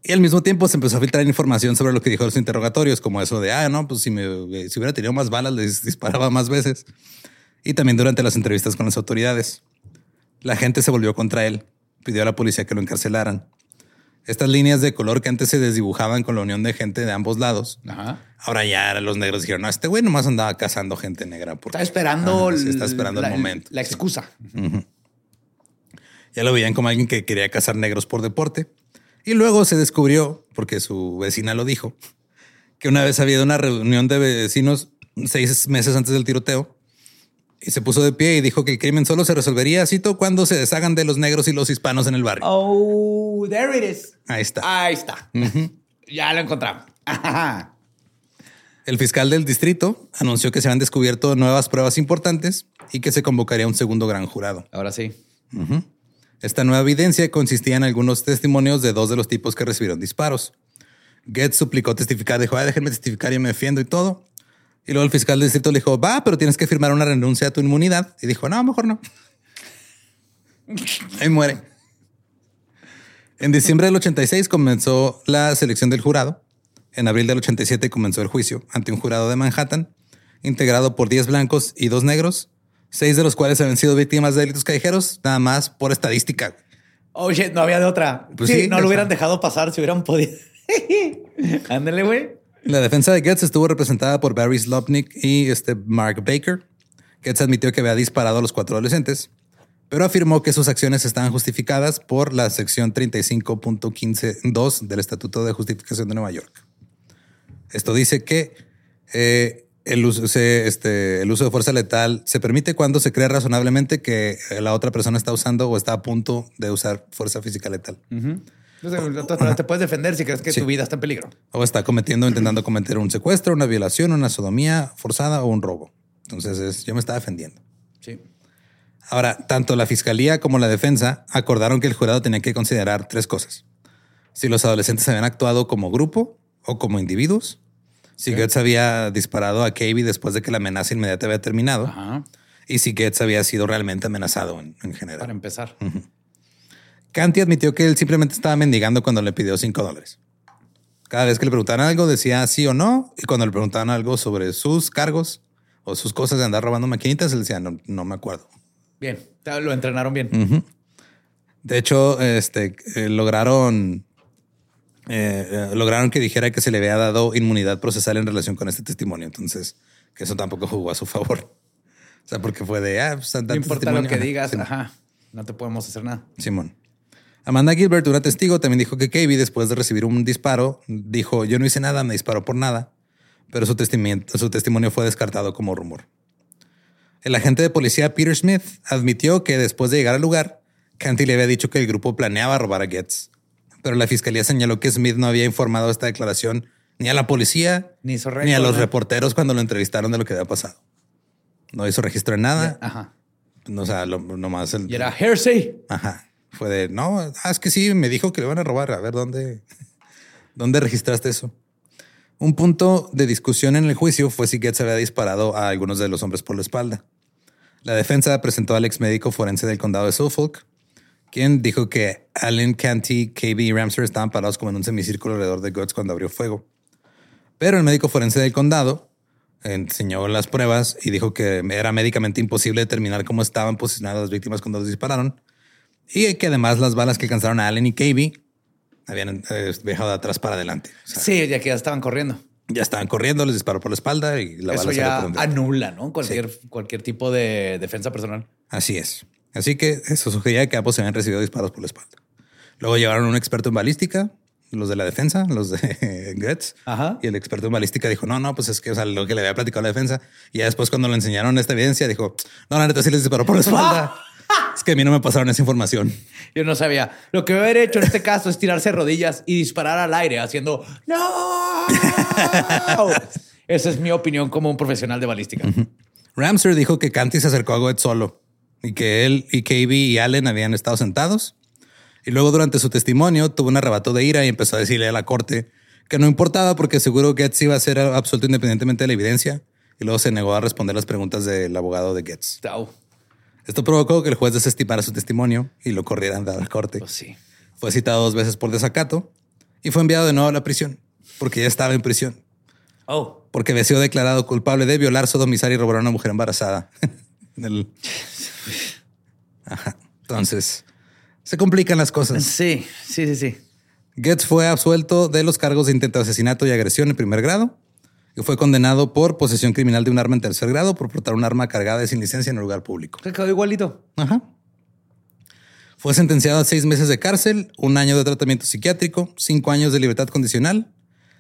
Y 0.05 0.13
al 0.13 0.21
mismo 0.21 0.43
tiempo 0.43 0.67
se 0.67 0.77
empezó 0.77 0.97
a 0.97 1.01
filtrar 1.01 1.27
información 1.27 1.77
sobre 1.77 1.93
lo 1.93 2.01
que 2.01 2.11
dijo 2.11 2.25
en 2.25 2.29
los 2.29 2.37
interrogatorios, 2.37 3.01
como 3.01 3.23
eso 3.23 3.41
de, 3.41 3.53
ah, 3.53 3.69
no, 3.69 3.87
pues 3.87 4.03
si, 4.03 4.11
me, 4.11 4.23
si 4.69 4.79
hubiera 4.79 4.93
tenido 4.93 5.13
más 5.13 5.31
balas, 5.31 5.53
les 5.53 5.83
disparaba 5.85 6.29
más 6.31 6.49
veces. 6.49 6.87
Y 7.65 7.75
también 7.75 7.97
durante 7.97 8.23
las 8.23 8.35
entrevistas 8.35 8.75
con 8.77 8.87
las 8.87 8.97
autoridades. 8.97 9.63
La 10.41 10.57
gente 10.57 10.83
se 10.83 10.91
volvió 10.91 11.15
contra 11.15 11.47
él, 11.47 11.65
pidió 12.05 12.23
a 12.23 12.25
la 12.25 12.37
policía 12.37 12.65
que 12.67 12.75
lo 12.75 12.81
encarcelaran. 12.81 13.47
Estas 14.27 14.49
líneas 14.49 14.81
de 14.81 14.95
color 14.95 15.21
que 15.21 15.29
antes 15.29 15.49
se 15.49 15.59
desdibujaban 15.59 16.23
con 16.23 16.37
la 16.37 16.43
unión 16.43 16.63
de 16.63 16.73
gente 16.73 17.05
de 17.05 17.11
ambos 17.11 17.39
lados, 17.41 17.81
Ajá. 17.89 18.21
ahora 18.39 18.65
ya 18.65 19.01
los 19.01 19.17
negros 19.17 19.43
dijeron, 19.43 19.63
no, 19.63 19.69
este 19.69 19.89
güey 19.89 20.03
nomás 20.03 20.27
andaba 20.29 20.57
cazando 20.57 20.97
gente 20.97 21.27
negra. 21.27 21.57
Porque, 21.57 21.77
Está 21.79 21.83
esperando, 21.83 22.49
Ajá, 22.49 22.57
sí, 22.57 22.65
el- 22.65 22.71
está 22.71 22.85
esperando 22.85 23.21
la, 23.21 23.29
el 23.29 23.35
momento. 23.35 23.69
La 23.73 23.81
excusa. 23.81 24.31
Ya 26.35 26.45
lo 26.45 26.53
veían 26.53 26.73
como 26.75 26.89
alguien 26.89 27.07
que 27.09 27.25
quería 27.25 27.49
cazar 27.49 27.77
negros 27.77 28.07
por 28.07 28.23
deporte. 28.23 28.69
Y 29.25 29.35
luego 29.35 29.65
se 29.65 29.77
descubrió, 29.77 30.45
porque 30.55 30.81
su 30.81 31.19
vecina 31.19 31.55
lo 31.55 31.65
dijo, 31.65 31.97
que 32.79 32.89
una 32.89 33.05
vez 33.05 33.21
había 33.21 33.43
una 33.43 33.59
reunión 33.59 34.09
de 34.09 34.19
vecinos 34.19 34.89
seis 35.27 35.69
meses 35.69 35.95
antes 35.95 36.13
del 36.13 36.25
tiroteo 36.25 36.77
y 37.63 37.71
se 37.71 37.81
puso 37.81 38.03
de 38.03 38.13
pie 38.13 38.37
y 38.37 38.41
dijo 38.41 38.65
que 38.65 38.73
el 38.73 38.79
crimen 38.79 39.07
solo 39.07 39.25
se 39.25 39.35
resolvería, 39.35 39.87
cito, 39.87 40.19
cuando 40.19 40.47
se 40.47 40.57
deshagan 40.57 40.95
de 40.95 41.05
los 41.05 41.17
negros 41.17 41.47
y 41.49 41.53
los 41.53 41.71
hispanos 41.71 42.07
en 42.07 42.15
el 42.15 42.23
barrio. 42.23 42.45
Oh, 42.47 43.47
there 43.49 43.77
it 43.77 43.85
is. 43.85 44.19
Ahí 44.27 44.43
está. 44.43 44.61
Ahí 44.65 44.95
está. 44.95 45.31
Ya 46.09 46.33
lo 46.33 46.41
encontramos. 46.41 46.85
Ajá. 47.05 47.75
El 48.85 48.99
fiscal 48.99 49.31
del 49.31 49.45
distrito 49.45 50.09
anunció 50.19 50.51
que 50.51 50.61
se 50.61 50.69
habían 50.69 50.81
descubierto 50.81 51.37
nuevas 51.37 51.69
pruebas 51.69 51.99
importantes 51.99 52.67
y 52.93 53.01
que 53.01 53.13
se 53.13 53.23
convocaría 53.23 53.69
un 53.69 53.75
segundo 53.75 54.09
gran 54.09 54.27
jurado. 54.27 54.67
Ahora 54.73 54.91
sí. 54.91 55.13
Esta 56.41 56.65
nueva 56.65 56.81
evidencia 56.83 57.31
consistía 57.31 57.77
en 57.77 57.85
algunos 57.85 58.25
testimonios 58.25 58.83
de 58.83 58.93
dos 58.93 59.09
de 59.09 59.15
los 59.15 59.29
tipos 59.29 59.55
que 59.55 59.65
recibieron 59.65 60.01
disparos. 60.01 60.53
Getz 61.33 61.57
suplicó 61.57 61.95
testificar, 61.95 62.41
dijo, 62.41 62.57
"Ay, 62.57 62.67
déjenme 62.67 62.91
testificar 62.91 63.33
y 63.33 63.39
me 63.39 63.51
defiendo 63.51 63.81
y 63.81 63.85
todo. 63.85 64.25
Y 64.87 64.93
luego 64.93 65.05
el 65.05 65.11
fiscal 65.11 65.39
del 65.39 65.47
distrito 65.47 65.71
le 65.71 65.79
dijo, 65.79 65.99
va, 65.99 66.25
pero 66.25 66.39
tienes 66.39 66.57
que 66.57 66.67
firmar 66.67 66.93
una 66.93 67.05
renuncia 67.05 67.49
a 67.49 67.51
tu 67.51 67.61
inmunidad. 67.61 68.17
Y 68.21 68.27
dijo, 68.27 68.49
no, 68.49 68.63
mejor 68.65 68.87
no. 68.87 69.01
Ahí 71.21 71.29
muere. 71.29 71.59
En 73.39 73.53
diciembre 73.53 73.87
del 73.87 73.97
86 73.97 74.49
comenzó 74.49 75.23
la 75.27 75.55
selección 75.55 75.91
del 75.91 76.01
jurado. 76.01 76.45
En 76.93 77.09
abril 77.09 77.27
del 77.27 77.39
87 77.39 77.91
comenzó 77.91 78.23
el 78.23 78.29
juicio 78.29 78.65
ante 78.71 78.93
un 78.93 79.01
jurado 79.01 79.29
de 79.29 79.37
Manhattan, 79.37 79.95
integrado 80.43 80.95
por 80.95 81.09
10 81.09 81.29
blancos 81.29 81.75
y 81.77 81.89
2 81.89 82.05
negros, 82.05 82.51
seis 82.91 83.17
de 83.17 83.25
los 83.25 83.35
cuales 83.35 83.61
habían 83.61 83.77
sido 83.77 83.97
víctimas 83.97 84.35
de 84.35 84.43
delitos 84.43 84.65
callejeros, 84.65 85.21
nada 85.25 85.39
más 85.39 85.71
por 85.71 85.93
estadística. 85.93 86.57
Oh, 87.13 87.33
shit, 87.33 87.53
no 87.53 87.63
había 87.63 87.81
de 87.81 87.87
otra. 87.87 88.29
Pues 88.37 88.51
sí, 88.51 88.63
sí, 88.63 88.69
no 88.69 88.81
lo 88.81 88.87
hubieran 88.87 89.09
dejado 89.09 89.41
pasar 89.41 89.73
si 89.73 89.81
hubieran 89.81 90.05
podido. 90.05 90.33
Ándale, 91.69 92.03
güey. 92.03 92.42
La 92.65 92.81
defensa 92.81 93.13
de 93.13 93.23
Getz 93.23 93.43
estuvo 93.43 93.67
representada 93.67 94.21
por 94.21 94.35
Barry 94.35 94.59
Slopnik 94.59 95.11
y 95.17 95.51
este 95.51 95.75
Mark 95.75 96.23
Baker. 96.25 96.65
Getz 97.21 97.41
admitió 97.41 97.73
que 97.73 97.81
había 97.81 97.97
disparado 97.97 98.39
a 98.39 98.43
los 98.43 98.53
cuatro 98.53 98.77
adolescentes, 98.77 99.31
pero 99.89 100.05
afirmó 100.05 100.43
que 100.43 100.53
sus 100.53 100.69
acciones 100.69 101.05
estaban 101.05 101.33
justificadas 101.33 101.99
por 101.99 102.33
la 102.33 102.49
sección 102.51 102.95
35.15.2 102.95 104.81
del 104.83 105.01
Estatuto 105.01 105.45
de 105.45 105.53
Justificación 105.53 106.09
de 106.09 106.15
Nueva 106.15 106.31
York. 106.31 106.65
Esto 107.73 107.95
dice 107.95 108.23
que 108.23 108.55
eh, 109.13 109.67
el, 109.85 110.05
uso, 110.05 110.25
este, 110.25 111.23
el 111.23 111.33
uso 111.33 111.45
de 111.45 111.51
fuerza 111.51 111.73
letal 111.73 112.23
se 112.27 112.39
permite 112.39 112.75
cuando 112.75 113.01
se 113.01 113.11
cree 113.11 113.27
razonablemente 113.27 114.03
que 114.03 114.39
la 114.61 114.73
otra 114.73 114.93
persona 114.93 115.19
está 115.19 115.33
usando 115.33 115.69
o 115.69 115.77
está 115.77 115.95
a 115.95 116.03
punto 116.03 116.49
de 116.59 116.71
usar 116.71 117.07
fuerza 117.11 117.43
física 117.43 117.69
letal. 117.71 117.99
Entonces, 118.11 118.53
te 119.57 119.65
puedes 119.65 119.81
defender 119.81 120.17
si 120.17 120.25
crees 120.25 120.43
que 120.43 120.53
Sí. 120.53 120.61
tu 120.61 120.67
vida 120.67 120.83
está 120.83 120.97
en 120.97 121.01
peligro. 121.01 121.31
O 121.53 121.63
está 121.65 121.85
cometiendo, 121.85 122.27
intentando 122.29 122.63
cometer 122.65 122.99
un 122.99 123.11
secuestro, 123.11 123.55
una 123.55 123.67
violación, 123.67 124.13
una 124.13 124.29
sodomía 124.29 124.93
forzada 124.97 125.43
o 125.43 125.47
un 125.47 125.63
robo. 125.63 125.93
Entonces 126.23 126.59
es- 126.59 126.85
yo 126.85 126.95
me 126.95 127.01
estaba 127.01 127.19
defendiendo. 127.19 127.61
Sí. 128.01 128.21
Ahora, 129.11 129.47
tanto 129.47 129.77
la 129.77 129.87
fiscalía 129.87 130.41
como 130.41 130.59
la 130.59 130.69
defensa 130.69 131.27
acordaron 131.31 131.81
que 131.81 131.87
el 131.87 131.93
jurado 131.93 132.23
tenía 132.23 132.41
que 132.41 132.55
considerar 132.55 133.09
tres 133.09 133.27
cosas. 133.27 133.65
Si 134.33 134.49
los 134.49 134.65
adolescentes 134.65 135.07
habían 135.09 135.25
actuado 135.25 135.69
como 135.69 135.91
grupo 135.91 136.39
o 136.65 136.79
como 136.79 136.99
individuos. 136.99 137.61
Si 138.17 138.33
Goetz 138.35 138.57
había 138.57 139.11
disparado 139.11 139.65
a 139.65 139.73
Cavey 139.73 140.03
después 140.03 140.33
de 140.33 140.43
que 140.43 140.51
la 140.53 140.59
amenaza 140.59 140.95
inmediata 140.95 141.27
había 141.27 141.41
terminado. 141.43 141.87
Ajá. 141.87 142.25
Y 142.69 142.79
si 142.79 142.93
Goetz 142.93 143.21
había 143.21 143.43
sido 143.43 143.67
realmente 143.67 144.07
amenazado 144.07 144.61
en, 144.61 144.77
en 144.83 144.95
general. 144.95 145.19
Para 145.21 145.33
empezar. 145.33 145.77
Canty 147.13 147.41
admitió 147.41 147.75
que 147.75 147.87
él 147.87 147.97
simplemente 147.97 148.35
estaba 148.35 148.57
mendigando 148.57 149.03
cuando 149.03 149.23
le 149.23 149.33
pidió 149.33 149.57
cinco 149.57 149.83
dólares. 149.83 150.19
Cada 151.09 151.27
vez 151.27 151.39
que 151.39 151.45
le 151.45 151.51
preguntaban 151.51 151.87
algo 151.87 152.07
decía 152.07 152.47
sí 152.47 152.67
o 152.67 152.75
no. 152.75 153.13
Y 153.19 153.25
cuando 153.25 153.45
le 153.45 153.53
preguntaban 153.53 153.91
algo 153.91 154.17
sobre 154.17 154.53
sus 154.55 154.91
cargos 154.91 155.43
o 155.85 155.95
sus 155.95 156.13
cosas 156.13 156.39
de 156.39 156.47
andar 156.47 156.65
robando 156.65 156.87
maquinitas, 156.87 157.33
él 157.33 157.41
decía 157.41 157.61
no, 157.61 157.79
no 157.87 158.05
me 158.05 158.15
acuerdo. 158.15 158.49
Bien, 158.99 159.19
lo 159.45 159.73
entrenaron 159.73 160.15
bien. 160.15 160.65
De 161.63 161.79
hecho, 161.79 162.21
este 162.21 162.77
eh, 162.97 163.09
lograron 163.09 164.07
eh, 165.09 165.49
eh, 165.51 165.75
lograron 165.75 166.11
que 166.11 166.21
dijera 166.21 166.51
que 166.51 166.61
se 166.61 166.71
le 166.71 166.79
había 166.79 166.97
dado 166.97 167.35
inmunidad 167.35 167.81
procesal 167.81 168.17
en 168.17 168.27
relación 168.27 168.57
con 168.57 168.69
este 168.69 168.83
testimonio. 168.83 169.27
Entonces, 169.27 169.77
que 170.15 170.25
eso 170.25 170.37
tampoco 170.37 170.67
jugó 170.67 170.91
a 170.91 170.95
su 170.95 171.07
favor. 171.07 171.53
O 172.25 172.29
sea, 172.29 172.41
porque 172.41 172.65
fue 172.65 172.81
de 172.81 173.01
ah, 173.01 173.17
pues, 173.17 173.35
no 173.35 173.55
importa 173.55 173.91
lo 173.93 174.03
que 174.05 174.17
digas, 174.17 174.55
ajá, 174.55 174.93
no 175.33 175.45
te 175.45 175.53
podemos 175.53 175.87
hacer 175.89 176.05
nada. 176.05 176.25
Simón. 176.39 176.75
Amanda 177.45 177.75
Gilbert, 177.75 178.07
una 178.07 178.23
testigo, 178.23 178.61
también 178.61 178.79
dijo 178.79 178.97
que 178.97 179.11
Kaby, 179.11 179.37
después 179.37 179.69
de 179.69 179.75
recibir 179.75 180.05
un 180.05 180.25
disparo, 180.25 180.81
dijo: 180.87 181.45
Yo 181.45 181.59
no 181.59 181.67
hice 181.67 181.81
nada, 181.81 182.05
me 182.05 182.13
disparó 182.13 182.45
por 182.45 182.57
nada. 182.57 182.93
Pero 183.51 183.67
su 183.67 183.77
testimonio, 183.77 184.25
su 184.33 184.49
testimonio 184.49 184.91
fue 184.91 185.05
descartado 185.05 185.53
como 185.53 185.75
rumor. 185.75 186.07
El 187.23 187.35
agente 187.35 187.63
de 187.63 187.71
policía 187.71 188.15
Peter 188.15 188.35
Smith 188.35 188.63
admitió 188.85 189.45
que 189.45 189.59
después 189.59 189.91
de 189.91 189.99
llegar 189.99 190.15
al 190.15 190.23
lugar, 190.23 190.63
Canty 190.99 191.27
le 191.27 191.35
había 191.35 191.47
dicho 191.47 191.71
que 191.71 191.79
el 191.79 191.87
grupo 191.87 192.17
planeaba 192.17 192.59
robar 192.59 192.83
a 192.83 192.87
Getz. 192.87 193.31
Pero 193.83 193.97
la 193.97 194.07
fiscalía 194.07 194.45
señaló 194.45 194.81
que 194.81 194.91
Smith 194.91 195.17
no 195.17 195.27
había 195.27 195.45
informado 195.45 195.91
esta 195.91 196.07
declaración 196.07 196.67
ni 196.99 197.09
a 197.09 197.15
la 197.15 197.27
policía 197.27 197.97
ni, 198.03 198.15
a 198.15 198.59
los 198.59 198.77
reporteros 198.77 199.35
cuando 199.35 199.55
lo 199.55 199.61
entrevistaron 199.61 200.13
de 200.13 200.19
lo 200.19 200.25
que 200.25 200.35
había 200.35 200.45
pasado. 200.45 200.81
No 201.73 201.87
hizo 201.87 202.03
registro 202.03 202.35
en 202.35 202.43
nada. 202.43 202.79
Ajá. 202.81 203.15
No, 203.67 203.83
o 203.83 203.87
sea, 203.87 204.07
lo, 204.07 204.19
nomás 204.19 204.75
el. 204.75 204.91
Y 204.91 204.95
era 204.95 205.11
hearsay. 205.11 205.85
Ajá. 205.89 206.29
Fue 206.53 206.69
de 206.69 206.89
no, 206.89 207.19
ah, 207.19 207.51
es 207.51 207.59
que 207.59 207.71
sí, 207.71 207.93
me 207.95 208.09
dijo 208.09 208.33
que 208.33 208.43
le 208.43 208.47
van 208.47 208.59
a 208.59 208.65
robar. 208.65 208.93
A 208.93 209.01
ver 209.01 209.13
dónde, 209.13 209.63
dónde 210.55 210.81
registraste 210.81 211.29
eso. 211.29 211.53
Un 212.39 212.55
punto 212.55 213.09
de 213.13 213.27
discusión 213.27 213.77
en 213.77 213.85
el 213.85 213.95
juicio 213.95 214.29
fue 214.29 214.47
si 214.47 214.59
Getz 214.59 214.81
había 214.81 214.97
disparado 214.97 215.57
a 215.57 215.69
algunos 215.69 215.99
de 215.99 216.09
los 216.09 216.23
hombres 216.23 216.43
por 216.43 216.57
la 216.57 216.63
espalda. 216.63 217.05
La 217.85 217.95
defensa 217.95 218.41
presentó 218.41 218.75
al 218.75 218.85
ex 218.85 219.01
médico 219.01 219.33
forense 219.33 219.67
del 219.67 219.79
condado 219.79 220.07
de 220.07 220.13
Suffolk, 220.13 220.67
quien 221.31 221.63
dijo 221.63 221.89
que 221.89 222.29
Allen, 222.35 222.75
Canty, 222.75 223.29
KB 223.29 223.61
y 223.61 223.73
Ramsey 223.73 224.05
estaban 224.05 224.31
parados 224.31 224.59
como 224.59 224.71
en 224.71 224.77
un 224.77 224.85
semicírculo 224.85 225.35
alrededor 225.35 225.61
de 225.61 225.71
Guts 225.71 225.95
cuando 225.95 226.13
abrió 226.13 226.29
fuego. 226.29 226.67
Pero 227.59 227.79
el 227.79 227.85
médico 227.85 228.09
forense 228.09 228.41
del 228.41 228.53
condado 228.53 229.09
enseñó 229.63 230.27
las 230.29 230.49
pruebas 230.49 230.97
y 231.01 231.11
dijo 231.11 231.33
que 231.33 231.63
era 231.71 231.93
médicamente 231.93 232.41
imposible 232.41 232.81
determinar 232.81 233.25
cómo 233.25 233.43
estaban 233.43 233.77
posicionadas 233.77 234.23
las 234.23 234.31
víctimas 234.31 234.61
cuando 234.61 234.81
los 234.81 234.89
dispararon 234.89 235.41
y 236.15 236.35
que 236.35 236.47
además 236.49 236.79
las 236.79 236.95
balas 236.95 237.19
que 237.19 237.27
alcanzaron 237.27 237.61
a 237.61 237.69
Allen 237.69 237.87
y 237.87 237.93
KB 237.93 238.39
habían 239.07 239.43
eh, 239.51 239.73
viajado 239.85 240.11
de 240.11 240.15
atrás 240.15 240.39
para 240.39 240.55
adelante. 240.55 240.91
sí, 241.05 241.47
ya 241.47 241.59
que 241.59 241.69
ya 241.71 241.75
estaban 241.75 242.01
corriendo. 242.01 242.39
Ya 242.69 242.83
estaban 242.83 243.07
corriendo, 243.07 243.45
les 243.45 243.55
disparó 243.55 243.81
por 243.81 243.91
la 243.91 243.95
espalda 243.95 244.41
y 244.41 244.57
la 244.57 244.75
Eso 244.75 244.93
ya 244.93 245.19
anula, 245.37 245.91
¿no? 245.91 246.13
Cualquier, 246.13 246.51
cualquier 246.69 247.03
tipo 247.03 247.31
de 247.31 247.79
defensa 247.81 248.13
personal. 248.13 248.47
Así 248.69 248.97
es. 248.97 249.27
Así 249.53 249.77
que 249.77 250.01
eso 250.07 250.31
sugería 250.31 250.69
que 250.69 250.77
ambos 250.77 250.95
se 250.95 251.03
habían 251.03 251.15
recibido 251.15 251.41
disparos 251.41 251.73
por 251.73 251.81
la 251.81 251.87
espalda. 251.87 252.17
Luego 252.79 252.97
llevaron 252.97 253.27
a 253.27 253.29
un 253.29 253.37
experto 253.37 253.69
en 253.69 253.75
balística, 253.75 254.31
los 254.71 254.89
de 254.89 254.97
la 254.97 255.05
defensa, 255.05 255.45
los 255.49 255.71
de 255.71 256.35
Goetz. 256.39 256.75
Y 257.21 257.27
el 257.27 257.37
experto 257.37 257.67
en 257.67 257.73
balística 257.73 258.09
dijo, 258.09 258.27
no, 258.27 258.41
no, 258.41 258.55
pues 258.55 258.69
es 258.69 258.81
que 258.81 258.91
o 258.91 258.95
sea, 258.95 259.05
lo 259.05 259.27
que 259.27 259.35
le 259.35 259.43
había 259.43 259.55
platicado 259.55 259.83
la 259.83 259.89
defensa. 259.89 260.21
Y 260.53 260.59
ya 260.59 260.65
después 260.65 260.89
cuando 260.89 261.09
le 261.09 261.15
enseñaron 261.15 261.59
esta 261.59 261.75
evidencia, 261.75 262.09
dijo, 262.09 262.35
no, 262.71 262.79
la 262.79 262.89
neta 262.89 263.03
sí 263.03 263.11
les 263.11 263.23
disparó 263.23 263.45
por 263.45 263.57
la 263.57 263.61
espalda. 263.63 264.15
es 264.77 264.85
que 264.85 264.93
a 264.93 264.97
mí 264.97 265.05
no 265.05 265.11
me 265.11 265.21
pasaron 265.21 265.49
esa 265.49 265.63
información. 265.63 266.13
Yo 266.55 266.65
no 266.65 266.75
sabía. 266.75 267.11
Lo 267.33 267.45
que 267.45 267.55
haber 267.55 267.77
hecho 267.77 267.99
en 267.99 268.05
este 268.05 268.23
caso 268.23 268.51
es 268.51 268.59
tirarse 268.59 268.93
rodillas 268.93 269.45
y 269.47 269.59
disparar 269.59 269.99
al 269.99 270.15
aire 270.15 270.41
haciendo, 270.41 270.85
no. 271.07 271.87
Esa 273.69 273.91
es 273.91 273.99
mi 273.99 274.11
opinión 274.11 274.51
como 274.51 274.71
un 274.71 274.77
profesional 274.77 275.21
de 275.21 275.27
balística. 275.27 275.67
Ramser 276.37 276.75
dijo 276.75 276.99
que 276.99 277.11
Canty 277.11 277.41
se 277.41 277.47
acercó 277.47 277.75
a 277.75 277.79
Goetz 277.79 278.03
solo 278.03 278.43
y 278.83 278.93
que 278.93 279.25
él 279.25 279.47
y 279.51 279.63
KB 279.63 279.93
y 279.93 280.19
Allen 280.19 280.47
habían 280.47 280.75
estado 280.75 280.97
sentados. 280.97 281.57
Y 282.25 282.31
luego 282.31 282.51
durante 282.51 282.79
su 282.79 282.91
testimonio 282.91 283.51
tuvo 283.51 283.69
un 283.69 283.77
arrebato 283.77 284.13
de 284.13 284.25
ira 284.25 284.45
y 284.45 284.49
empezó 284.49 284.77
a 284.77 284.79
decirle 284.79 285.09
a 285.09 285.13
la 285.13 285.25
corte 285.25 285.71
que 286.09 286.19
no 286.19 286.27
importaba 286.27 286.77
porque 286.77 287.01
seguro 287.01 287.35
Getz 287.35 287.63
iba 287.63 287.75
a 287.75 287.81
ser 287.81 287.99
absuelto 287.99 288.47
independientemente 288.47 289.05
de 289.05 289.09
la 289.09 289.15
evidencia. 289.15 289.63
Y 289.99 290.05
luego 290.05 290.19
se 290.19 290.33
negó 290.33 290.55
a 290.55 290.61
responder 290.61 290.97
las 290.97 291.07
preguntas 291.07 291.45
del 291.45 291.77
abogado 291.77 292.13
de 292.15 292.23
Getz. 292.23 292.61
Esto 293.67 293.85
provocó 293.85 294.23
que 294.23 294.29
el 294.29 294.35
juez 294.35 294.53
desestimara 294.55 295.03
su 295.03 295.13
testimonio 295.13 295.71
y 295.85 295.91
lo 295.93 296.05
corrieran 296.05 296.49
a 296.49 296.55
la 296.55 296.67
corte. 296.67 296.99
Pues 296.99 297.13
sí. 297.13 297.37
Fue 297.77 297.93
citado 297.93 298.23
dos 298.23 298.35
veces 298.35 298.57
por 298.57 298.71
desacato 298.71 299.31
y 299.83 299.91
fue 299.91 300.03
enviado 300.03 300.27
de 300.27 300.33
nuevo 300.33 300.49
a 300.49 300.53
la 300.53 300.65
prisión 300.65 300.99
porque 301.39 301.61
ya 301.61 301.67
estaba 301.67 301.95
en 301.95 302.01
prisión. 302.01 302.37
Oh. 303.07 303.47
Porque 303.51 303.73
había 303.73 303.85
sido 303.85 304.01
declarado 304.01 304.47
culpable 304.47 304.87
de 304.87 304.99
violar, 304.99 305.27
sodomizar 305.27 305.71
y 305.73 305.77
robar 305.77 305.97
a 305.97 306.01
una 306.01 306.11
mujer 306.11 306.31
embarazada. 306.31 306.91
Entonces, 310.23 310.85
se 311.43 311.57
complican 311.57 311.99
las 311.99 312.13
cosas. 312.13 312.45
Sí, 312.45 312.87
sí, 313.05 313.27
sí, 313.27 313.37
sí. 313.37 313.59
Getz 314.17 314.45
fue 314.47 314.69
absuelto 314.69 315.29
de 315.29 315.43
los 315.43 315.59
cargos 315.59 315.87
de 315.87 315.93
intento 315.93 316.19
de 316.19 316.25
asesinato 316.25 316.67
y 316.67 316.71
agresión 316.71 317.09
en 317.11 317.17
primer 317.17 317.43
grado 317.43 317.79
y 318.37 318.43
fue 318.43 318.57
condenado 318.57 319.13
por 319.13 319.37
posesión 319.37 319.73
criminal 319.73 320.05
de 320.05 320.11
un 320.11 320.19
arma 320.19 320.35
en 320.35 320.41
tercer 320.41 320.69
grado 320.69 320.95
por 320.95 321.11
portar 321.11 321.35
un 321.35 321.45
arma 321.45 321.69
cargada 321.69 322.07
sin 322.07 322.21
licencia 322.21 322.51
en 322.51 322.57
un 322.57 322.63
lugar 322.63 322.83
público. 322.83 323.21
Se 323.23 323.33
quedó 323.33 323.49
igualito. 323.49 324.05
Ajá. 324.17 324.43
Fue 325.99 326.15
sentenciado 326.15 326.59
a 326.59 326.65
seis 326.65 326.85
meses 326.85 327.09
de 327.09 327.19
cárcel, 327.19 327.71
un 327.77 327.97
año 327.97 328.17
de 328.17 328.25
tratamiento 328.25 328.67
psiquiátrico, 328.67 329.33
cinco 329.37 329.71
años 329.71 329.93
de 329.93 330.01
libertad 330.01 330.27
condicional, 330.27 330.93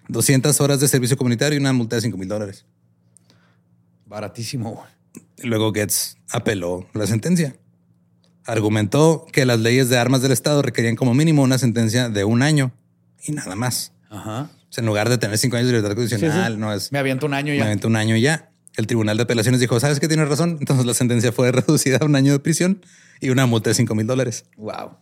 200 0.09 0.61
horas 0.61 0.81
de 0.81 0.89
servicio 0.89 1.17
comunitario 1.17 1.57
y 1.57 1.61
una 1.61 1.73
multa 1.73 1.97
de 1.97 2.03
5 2.03 2.17
mil 2.17 2.29
dólares. 2.29 2.65
Baratísimo. 4.07 4.85
Luego 5.43 5.73
Getz 5.73 6.17
apeló 6.31 6.87
la 6.95 7.07
sentencia. 7.07 7.57
Argumentó 8.45 9.27
que 9.33 9.47
las 9.47 9.59
leyes 9.61 9.89
de 9.89 9.99
armas 9.99 10.23
del 10.23 10.33
Estado 10.33 10.63
requerían 10.63 10.97
como 10.97 11.15
mínimo 11.15 11.43
una 11.43 11.59
sentencia 11.59 12.09
de 12.09 12.25
un 12.25 12.43
año 12.43 12.73
y 13.25 13.33
nada 13.33 13.57
más. 13.57 13.93
Ajá. 14.11 14.51
En 14.79 14.87
lugar 14.87 15.09
de 15.09 15.19
tener 15.19 15.37
cinco 15.39 15.57
años 15.57 15.67
de 15.67 15.75
libertad 15.75 15.97
condicional, 15.97 16.59
no 16.59 16.73
es. 16.73 16.93
Me 16.93 16.99
aviento 16.99 17.27
un 17.27 17.35
año 17.35 17.53
ya. 17.53 17.61
Me 17.61 17.65
aviento 17.65 17.89
un 17.89 17.97
año 17.97 18.17
ya. 18.17 18.51
El 18.77 18.87
Tribunal 18.87 19.17
de 19.17 19.25
Apelaciones 19.25 19.61
dijo: 19.61 19.79
¿Sabes 19.81 20.01
que 20.01 20.09
tienes 20.09 20.29
razón? 20.29 20.57
Entonces 20.61 20.87
la 20.87 20.95
sentencia 20.95 21.33
fue 21.33 21.53
reducida 21.53 21.99
a 22.01 22.05
un 22.05 22.17
año 22.17 22.33
de 22.33 22.39
prisión 22.39 22.85
y 23.21 23.31
una 23.31 23.47
multa 23.47 23.71
de 23.71 23.75
5 23.75 23.95
mil 23.95 24.07
dólares. 24.07 24.45
Wow. 24.57 24.97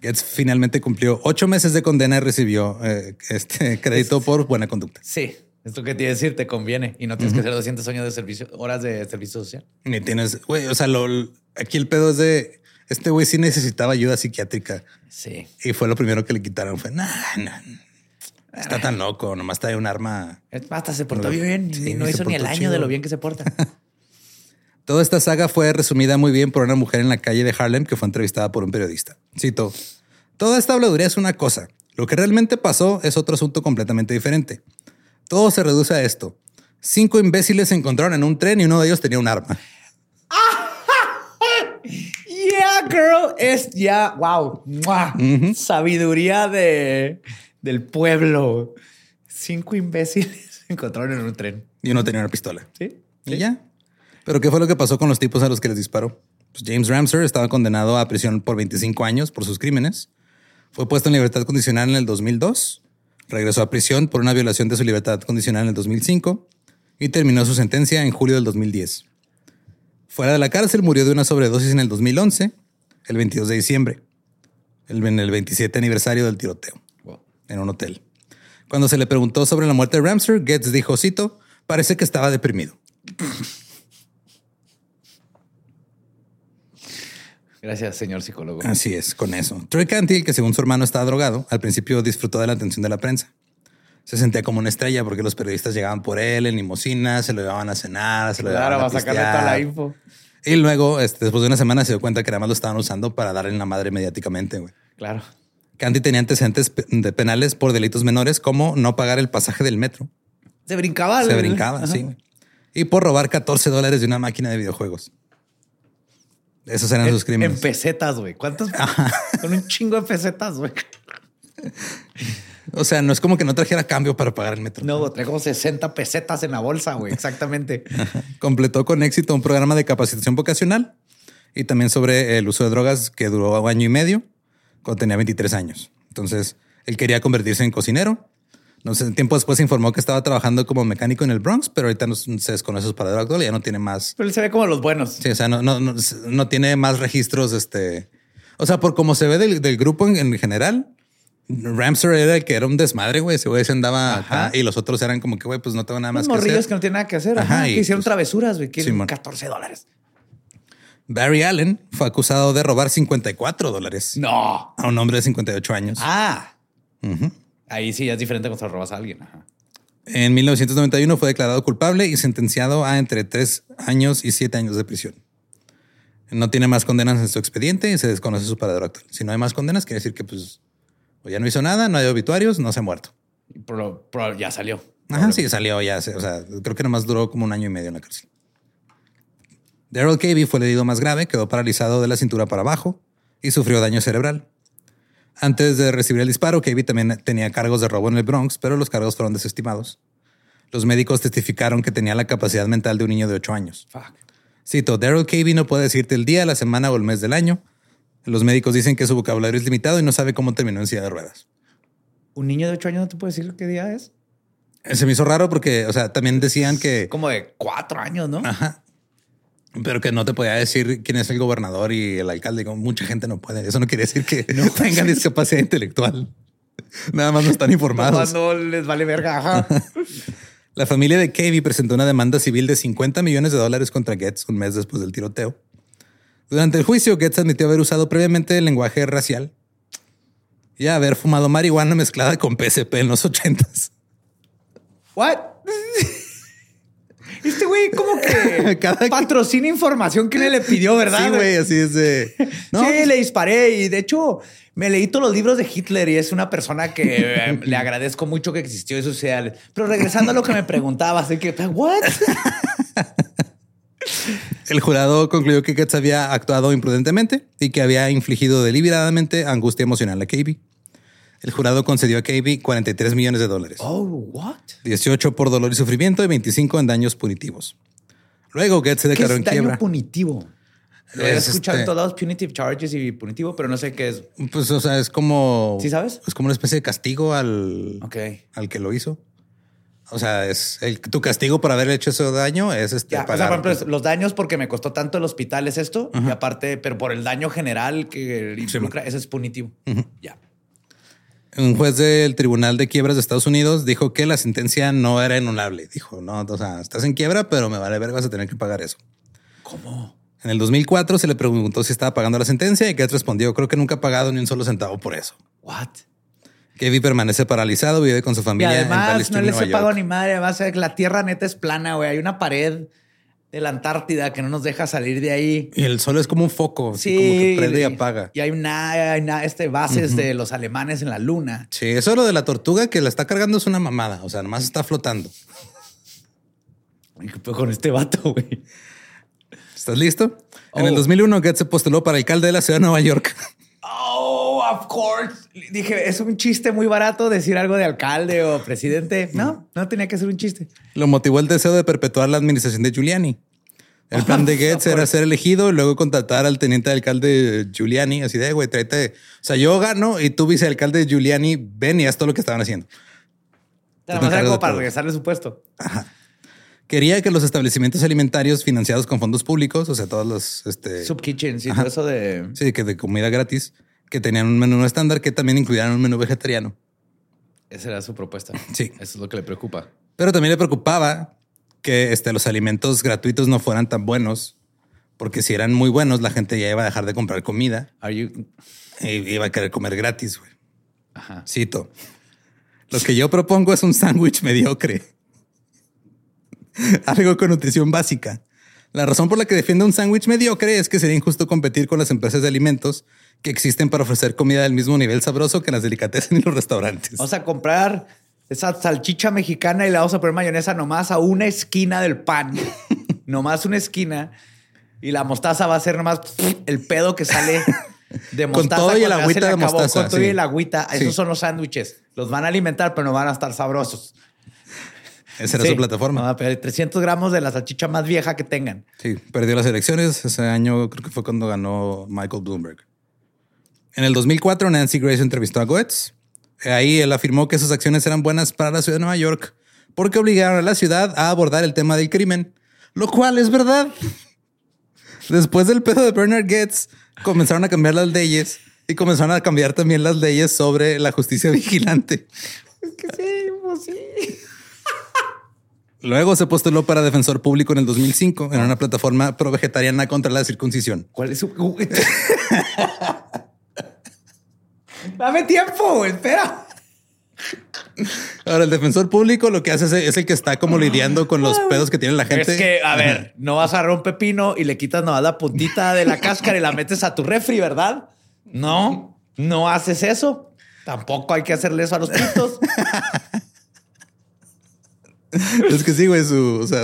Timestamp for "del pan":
412.00-412.52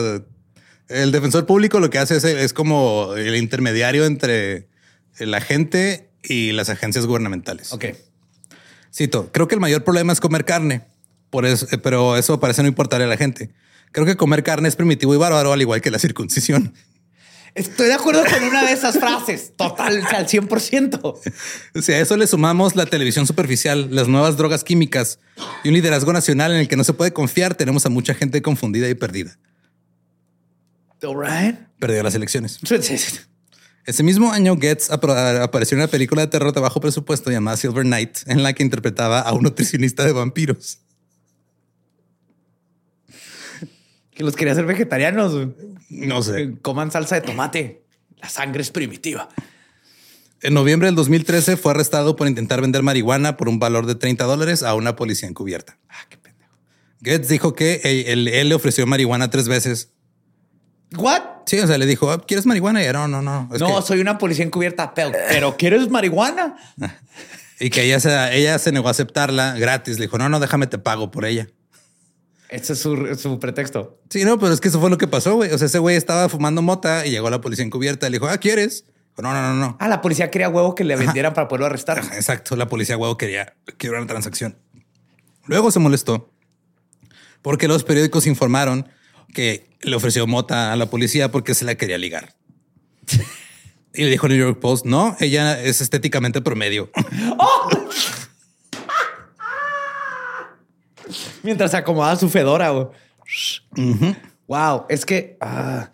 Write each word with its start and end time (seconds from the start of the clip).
el 0.88 1.12
defensor 1.12 1.44
público 1.44 1.80
lo 1.80 1.90
que 1.90 1.98
hace 1.98 2.16
es, 2.16 2.24
es 2.24 2.54
como 2.54 3.14
el 3.14 3.36
intermediario 3.36 4.06
entre 4.06 4.68
la 5.18 5.42
gente 5.42 6.10
y 6.22 6.52
las 6.52 6.70
agencias 6.70 7.06
gubernamentales. 7.06 7.72
Ok. 7.72 7.86
Cito, 8.99 9.30
creo 9.30 9.46
que 9.46 9.55
el 9.55 9.61
mayor 9.61 9.84
problema 9.84 10.12
es 10.12 10.18
comer 10.18 10.44
carne, 10.44 10.82
por 11.30 11.46
eso, 11.46 11.68
eh, 11.70 11.78
pero 11.78 12.16
eso 12.16 12.40
parece 12.40 12.62
no 12.62 12.68
importarle 12.68 13.05
a 13.05 13.09
la 13.09 13.16
gente. 13.16 13.51
Creo 13.92 14.05
que 14.05 14.16
comer 14.16 14.42
carne 14.42 14.66
es 14.66 14.74
primitivo 14.74 15.14
y 15.14 15.16
bárbaro, 15.16 15.53
al 15.53 15.61
igual 15.61 15.80
que 15.80 15.92
la 15.92 16.01
circuncisión. 16.01 16.74
Estoy 17.55 17.86
de 17.86 17.92
acuerdo 17.92 18.24
con 18.24 18.42
una 18.42 18.64
de 18.64 18.72
esas 18.72 18.99
frases. 18.99 19.53
Total, 19.57 20.01
o 20.05 20.09
sea, 20.09 20.18
al 20.18 20.26
100%. 20.26 21.20
Si 21.80 21.92
a 21.92 22.01
eso 22.01 22.16
le 22.16 22.26
sumamos 22.26 22.74
la 22.74 22.86
televisión 22.86 23.24
superficial, 23.24 23.88
las 23.94 24.09
nuevas 24.09 24.36
drogas 24.36 24.64
químicas 24.64 25.20
y 25.62 25.68
un 25.68 25.74
liderazgo 25.74 26.12
nacional 26.12 26.51
en 26.51 26.59
el 26.59 26.66
que 26.66 26.76
no 26.76 26.82
se 26.82 26.92
puede 26.92 27.12
confiar, 27.12 27.55
tenemos 27.55 27.86
a 27.86 27.90
mucha 27.90 28.14
gente 28.14 28.42
confundida 28.42 28.88
y 28.88 28.94
perdida. 28.94 29.38
All 31.05 31.16
right. 31.16 31.57
Perdió 31.78 32.03
las 32.03 32.16
elecciones. 32.16 32.59
Ese 33.87 34.03
mismo 34.03 34.31
año, 34.33 34.57
Getz 34.61 34.91
apareció 34.91 35.74
en 35.76 35.81
una 35.83 35.89
película 35.91 36.20
de 36.22 36.29
terror 36.29 36.53
de 36.53 36.61
bajo 36.61 36.79
presupuesto 36.81 37.31
llamada 37.31 37.57
Silver 37.57 37.85
Knight, 37.85 38.18
en 38.26 38.43
la 38.43 38.53
que 38.53 38.62
interpretaba 38.62 39.20
a 39.20 39.33
un 39.33 39.43
nutricionista 39.43 40.05
de 40.05 40.12
vampiros. 40.12 40.81
Que 44.14 44.24
los 44.24 44.35
quería 44.37 44.53
hacer 44.53 44.66
vegetarianos. 44.66 45.49
No 45.91 46.22
sé. 46.22 46.57
Coman 46.61 46.91
salsa 46.91 47.14
de 47.14 47.20
tomate. 47.22 47.85
La 48.20 48.29
sangre 48.29 48.62
es 48.62 48.70
primitiva. 48.70 49.29
En 50.43 50.55
noviembre 50.55 50.87
del 50.89 50.95
2013 50.97 51.57
fue 51.57 51.72
arrestado 51.72 52.14
por 52.16 52.29
intentar 52.29 52.61
vender 52.61 52.83
marihuana 52.83 53.37
por 53.37 53.49
un 53.49 53.59
valor 53.59 53.87
de 53.87 53.95
30 53.95 54.24
dólares 54.24 54.62
a 54.62 54.74
una 54.74 54.97
policía 54.97 55.29
encubierta. 55.29 55.79
Ah, 55.89 55.95
qué 56.09 56.16
pendejo. 56.18 56.53
Getz 57.03 57.29
dijo 57.29 57.55
que 57.55 57.81
él, 57.85 58.05
él- 58.07 58.29
él 58.29 58.49
le 58.49 58.55
ofreció 58.55 58.87
marihuana 58.87 59.31
tres 59.31 59.49
veces. 59.49 59.93
¿What? 60.97 61.22
Sí, 61.49 61.59
o 61.59 61.66
sea, 61.66 61.78
le 61.78 61.86
dijo, 61.86 62.11
"Ah, 62.11 62.22
¿quieres 62.26 62.44
marihuana? 62.44 62.82
Y 62.82 62.84
era, 62.84 63.09
no, 63.09 63.09
no, 63.09 63.22
no. 63.22 63.55
es 63.55 63.61
no, 63.61 63.76
que-". 63.76 63.82
soy 63.86 64.01
una 64.01 64.18
policía 64.18 64.44
encubierta, 64.44 64.92
pero, 64.94 65.12
pero 65.28 65.57
¿quieres 65.57 65.88
marihuana? 65.90 66.57
Y 67.61 67.70
que 67.70 67.82
ella 67.82 67.99
se, 67.99 68.36
ella 68.36 68.57
se 68.61 68.70
negó 68.70 68.86
a 68.86 68.92
aceptarla 68.92 69.59
gratis. 69.59 69.99
Le 69.99 70.07
dijo, 70.07 70.16
no, 70.16 70.28
no, 70.28 70.38
déjame 70.38 70.68
te 70.68 70.78
pago 70.78 71.11
por 71.11 71.24
ella. 71.24 71.49
Ese 72.51 72.74
es 72.74 72.78
su, 72.78 73.16
su 73.16 73.40
pretexto. 73.40 74.01
Sí, 74.11 74.24
no, 74.24 74.38
pero 74.38 74.53
es 74.53 74.61
que 74.61 74.68
eso 74.68 74.80
fue 74.80 74.90
lo 74.90 74.96
que 74.96 75.09
pasó, 75.09 75.34
güey. 75.34 75.53
O 75.53 75.59
sea, 75.59 75.66
ese 75.66 75.80
güey 75.80 75.96
estaba 75.96 76.28
fumando 76.28 76.62
mota 76.62 77.05
y 77.05 77.11
llegó 77.11 77.30
la 77.30 77.40
policía 77.40 77.64
encubierta. 77.64 78.09
Le 78.09 78.18
dijo, 78.18 78.28
ah, 78.28 78.38
¿quieres? 78.38 78.84
Dijo, 79.11 79.22
no, 79.22 79.32
no, 79.34 79.42
no, 79.42 79.55
no. 79.55 79.76
Ah, 79.80 79.88
la 79.88 80.01
policía 80.01 80.30
quería 80.30 80.49
huevo 80.49 80.76
que 80.76 80.84
le 80.84 80.94
vendieran 80.94 81.34
para 81.34 81.49
poderlo 81.49 81.66
arrestar. 81.66 81.99
Exacto, 82.14 82.55
la 82.55 82.68
policía 82.68 82.96
huevo 82.96 83.16
quería 83.16 83.57
quebrar 83.76 84.03
la 84.03 84.07
transacción. 84.07 84.57
Luego 85.46 85.72
se 85.72 85.80
molestó 85.80 86.30
porque 87.42 87.66
los 87.66 87.82
periódicos 87.82 88.26
informaron 88.26 88.88
que 89.33 89.68
le 89.81 89.97
ofreció 89.97 90.26
mota 90.26 90.72
a 90.72 90.76
la 90.76 90.87
policía 90.87 91.31
porque 91.31 91.55
se 91.55 91.64
la 91.64 91.74
quería 91.76 91.99
ligar. 91.99 92.35
Y 93.95 94.05
le 94.05 94.11
dijo 94.11 94.26
el 94.26 94.33
New 94.37 94.47
York 94.47 94.61
Post, 94.61 94.85
no, 94.87 95.16
ella 95.20 95.61
es 95.61 95.81
estéticamente 95.81 96.41
promedio. 96.41 96.91
Mientras 101.43 101.70
se 101.70 101.76
acomodaba 101.76 102.16
su 102.16 102.29
fedora. 102.29 102.70
Wow, 104.47 104.87
es 104.89 105.05
que... 105.05 105.37
ah, 105.41 105.91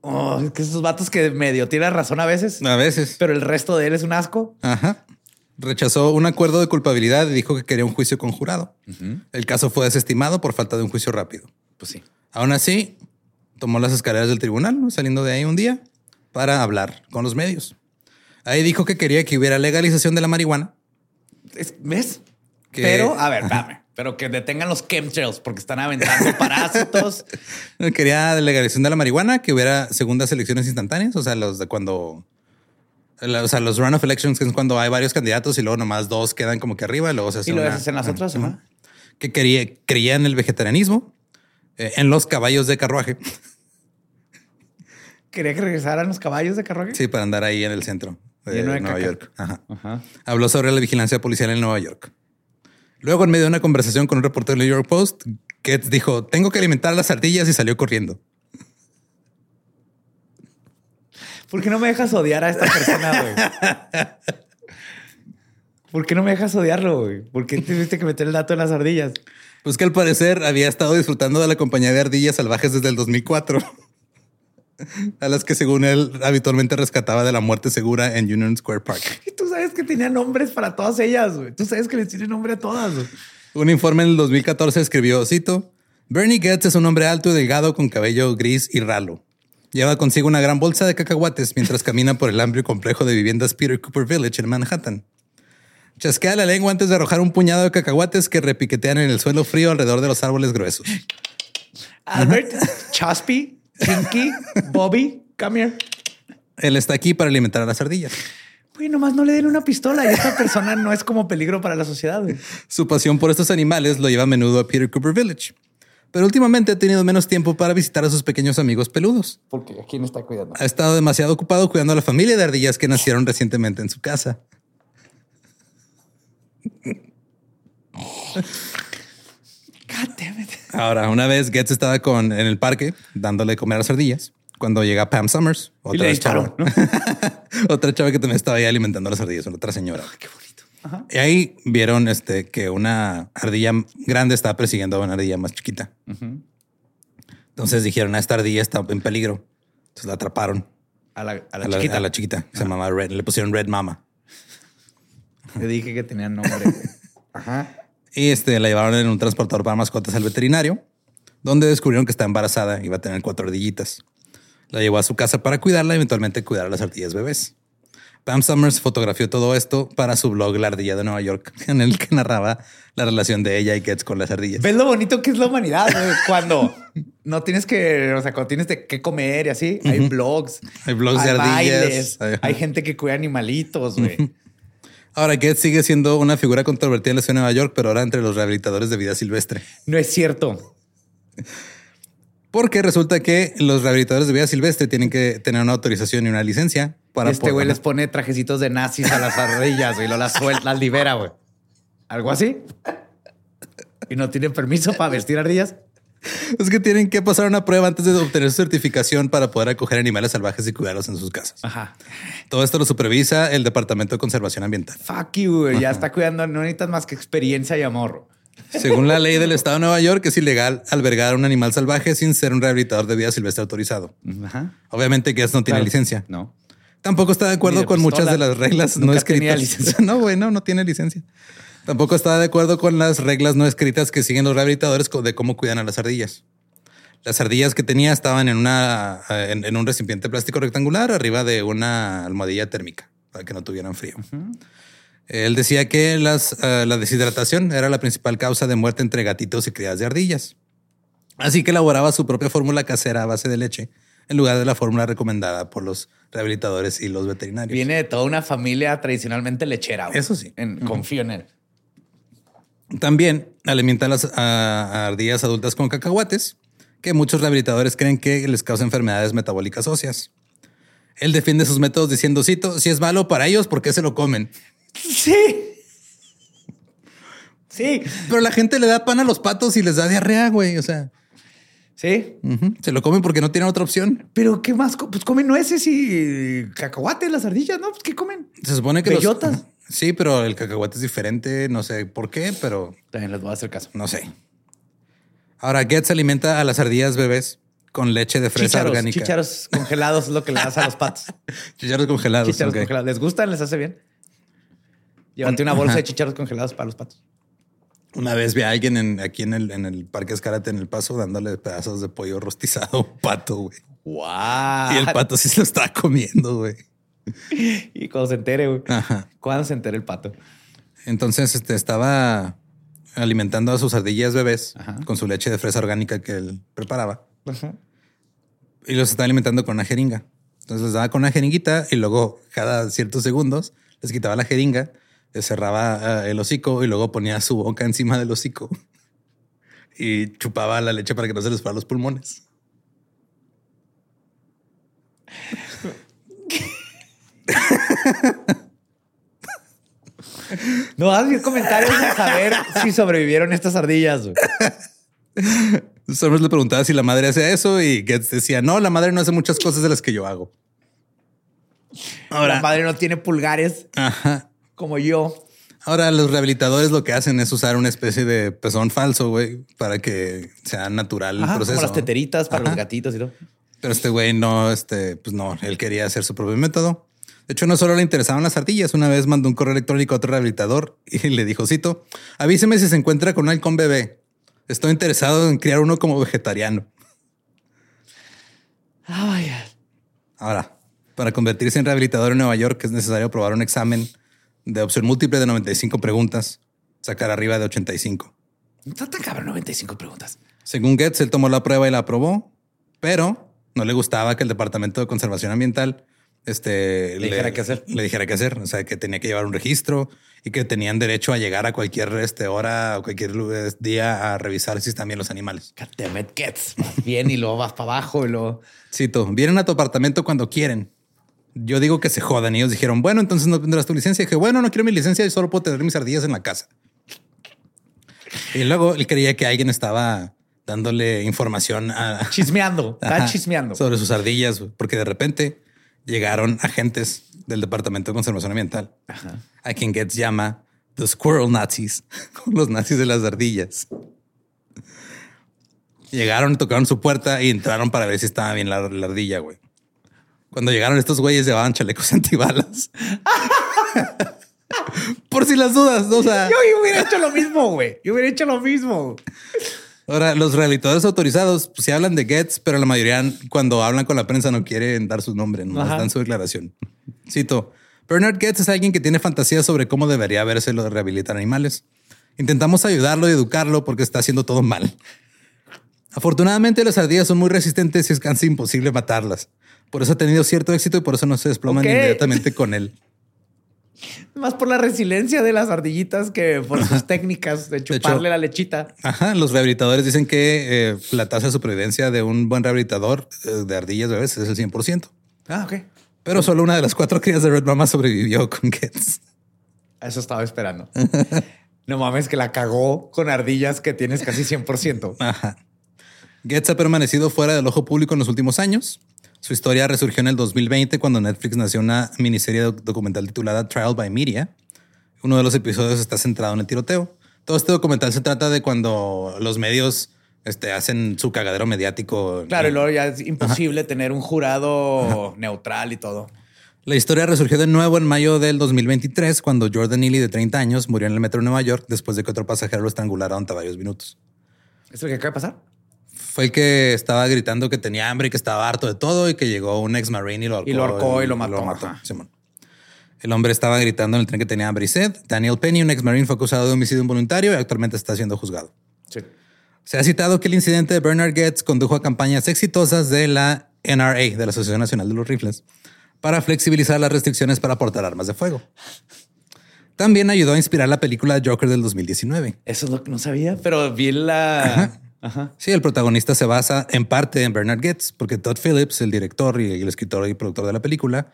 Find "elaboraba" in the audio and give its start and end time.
251.70-252.12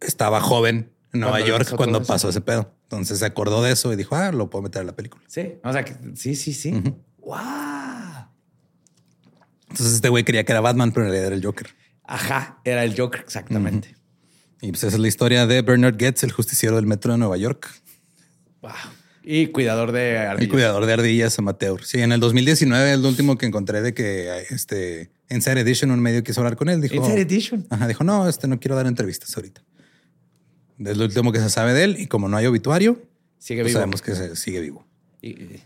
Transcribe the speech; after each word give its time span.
estaba 0.00 0.40
joven 0.40 0.92
en 1.12 1.20
Nueva 1.20 1.38
Cuando 1.38 1.48
York 1.48 1.76
cuando 1.76 1.98
eso. 1.98 2.06
pasó 2.06 2.28
ese 2.28 2.40
pedo. 2.40 2.72
Entonces 2.84 3.18
se 3.18 3.26
acordó 3.26 3.62
de 3.62 3.72
eso 3.72 3.92
y 3.92 3.96
dijo, 3.96 4.14
ah, 4.14 4.30
lo 4.30 4.50
puedo 4.50 4.62
meter 4.62 4.82
en 4.82 4.86
la 4.86 4.94
película. 4.94 5.24
Sí. 5.26 5.54
O 5.64 5.72
sea, 5.72 5.84
que 5.84 5.96
sí, 6.14 6.36
sí, 6.36 6.52
sí. 6.52 6.70
Wow. 7.18 7.38
Entonces 9.68 9.94
este 9.96 10.08
güey 10.08 10.22
quería 10.24 10.44
que 10.44 10.52
era 10.52 10.60
Batman, 10.60 10.92
pero 10.92 11.06
en 11.06 11.10
realidad 11.10 11.26
era 11.28 11.36
el 11.36 11.44
Joker. 11.44 11.68
Ajá. 12.04 12.60
Era 12.64 12.84
el 12.84 12.96
Joker, 12.96 13.20
exactamente. 13.20 13.96
Y 14.60 14.70
pues 14.70 14.84
esa 14.84 14.94
es 14.94 15.00
la 15.00 15.08
historia 15.08 15.46
de 15.46 15.62
Bernard 15.62 15.96
Getz, 15.98 16.22
el 16.22 16.32
justiciero 16.32 16.76
del 16.76 16.86
metro 16.86 17.12
de 17.12 17.18
Nueva 17.18 17.36
York 17.36 17.68
Wow. 18.62 18.72
Y 19.26 19.46
cuidador 19.48 19.90
de 19.92 20.12
y 20.12 20.16
ardillas. 20.16 20.50
cuidador 20.52 20.84
de 20.86 20.92
ardillas 20.92 21.38
amateur. 21.38 21.82
Sí, 21.84 22.00
en 22.00 22.12
el 22.12 22.20
2019, 22.20 22.92
el 22.92 23.04
último 23.06 23.38
que 23.38 23.46
encontré 23.46 23.80
de 23.80 23.94
que 23.94 24.44
este 24.50 25.10
Inside 25.30 25.60
Edition, 25.60 25.90
un 25.90 26.00
medio 26.00 26.22
quiso 26.22 26.40
hablar 26.42 26.56
con 26.56 26.68
él, 26.68 26.80
dijo, 26.82 26.94
Inside 26.96 27.20
Edition. 27.22 27.66
Ajá, 27.70 27.88
dijo, 27.88 28.04
no, 28.04 28.28
este 28.28 28.46
no 28.48 28.60
quiero 28.60 28.76
dar 28.76 28.86
entrevistas 28.86 29.34
ahorita. 29.36 29.62
Es 30.78 30.96
lo 30.96 31.04
último 31.04 31.32
que 31.32 31.38
se 31.40 31.48
sabe 31.48 31.72
de 31.72 31.84
él 31.84 31.96
y 31.98 32.06
como 32.06 32.28
no 32.28 32.36
hay 32.36 32.46
obituario, 32.46 33.00
Sigue 33.38 33.62
pues 33.62 33.72
vivo. 33.72 33.78
sabemos 33.80 34.02
que 34.02 34.14
se- 34.14 34.36
sigue 34.36 34.60
vivo. 34.60 34.86
Y- 35.22 35.60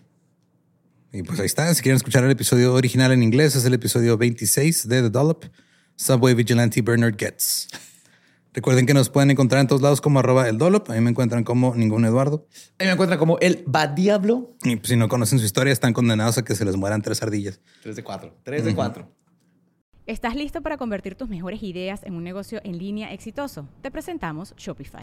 Y 1.10 1.22
pues 1.22 1.40
ahí 1.40 1.46
está. 1.46 1.72
Si 1.74 1.80
quieren 1.82 1.96
escuchar 1.96 2.22
el 2.24 2.30
episodio 2.30 2.74
original 2.74 3.10
en 3.12 3.22
inglés, 3.22 3.56
es 3.56 3.64
el 3.64 3.72
episodio 3.74 4.18
26 4.18 4.86
de 4.88 5.00
The 5.02 5.08
Dollop, 5.10 5.46
Subway 5.96 6.34
Vigilante 6.34 6.82
Bernard 6.82 7.16
Getz. 7.18 7.66
Recuerden 8.58 8.86
que 8.86 8.92
nos 8.92 9.08
pueden 9.08 9.30
encontrar 9.30 9.60
en 9.60 9.68
todos 9.68 9.82
lados 9.82 10.00
como 10.00 10.18
arroba 10.18 10.48
el 10.48 10.58
Dollop. 10.58 10.90
A 10.90 10.94
mí 10.94 11.00
me 11.00 11.10
encuentran 11.10 11.44
como 11.44 11.76
ningún 11.76 12.04
Eduardo. 12.04 12.48
Ahí 12.80 12.88
me 12.88 12.94
encuentran 12.94 13.16
como 13.16 13.38
el 13.38 13.62
Bad 13.68 13.90
Diablo. 13.90 14.56
Y 14.64 14.74
pues, 14.74 14.88
si 14.88 14.96
no 14.96 15.08
conocen 15.08 15.38
su 15.38 15.44
historia, 15.44 15.72
están 15.72 15.92
condenados 15.92 16.38
a 16.38 16.44
que 16.44 16.56
se 16.56 16.64
les 16.64 16.74
mueran 16.74 17.00
tres 17.00 17.22
ardillas. 17.22 17.60
3 17.84 17.94
de 17.94 18.02
4. 18.02 18.34
3 18.42 18.64
de 18.64 18.74
4. 18.74 19.08
¿Estás 20.06 20.34
listo 20.34 20.60
para 20.60 20.76
convertir 20.76 21.14
tus 21.14 21.28
mejores 21.28 21.62
ideas 21.62 22.02
en 22.02 22.14
un 22.14 22.24
negocio 22.24 22.60
en 22.64 22.78
línea 22.78 23.12
exitoso? 23.12 23.68
Te 23.80 23.92
presentamos 23.92 24.52
Shopify. 24.56 25.02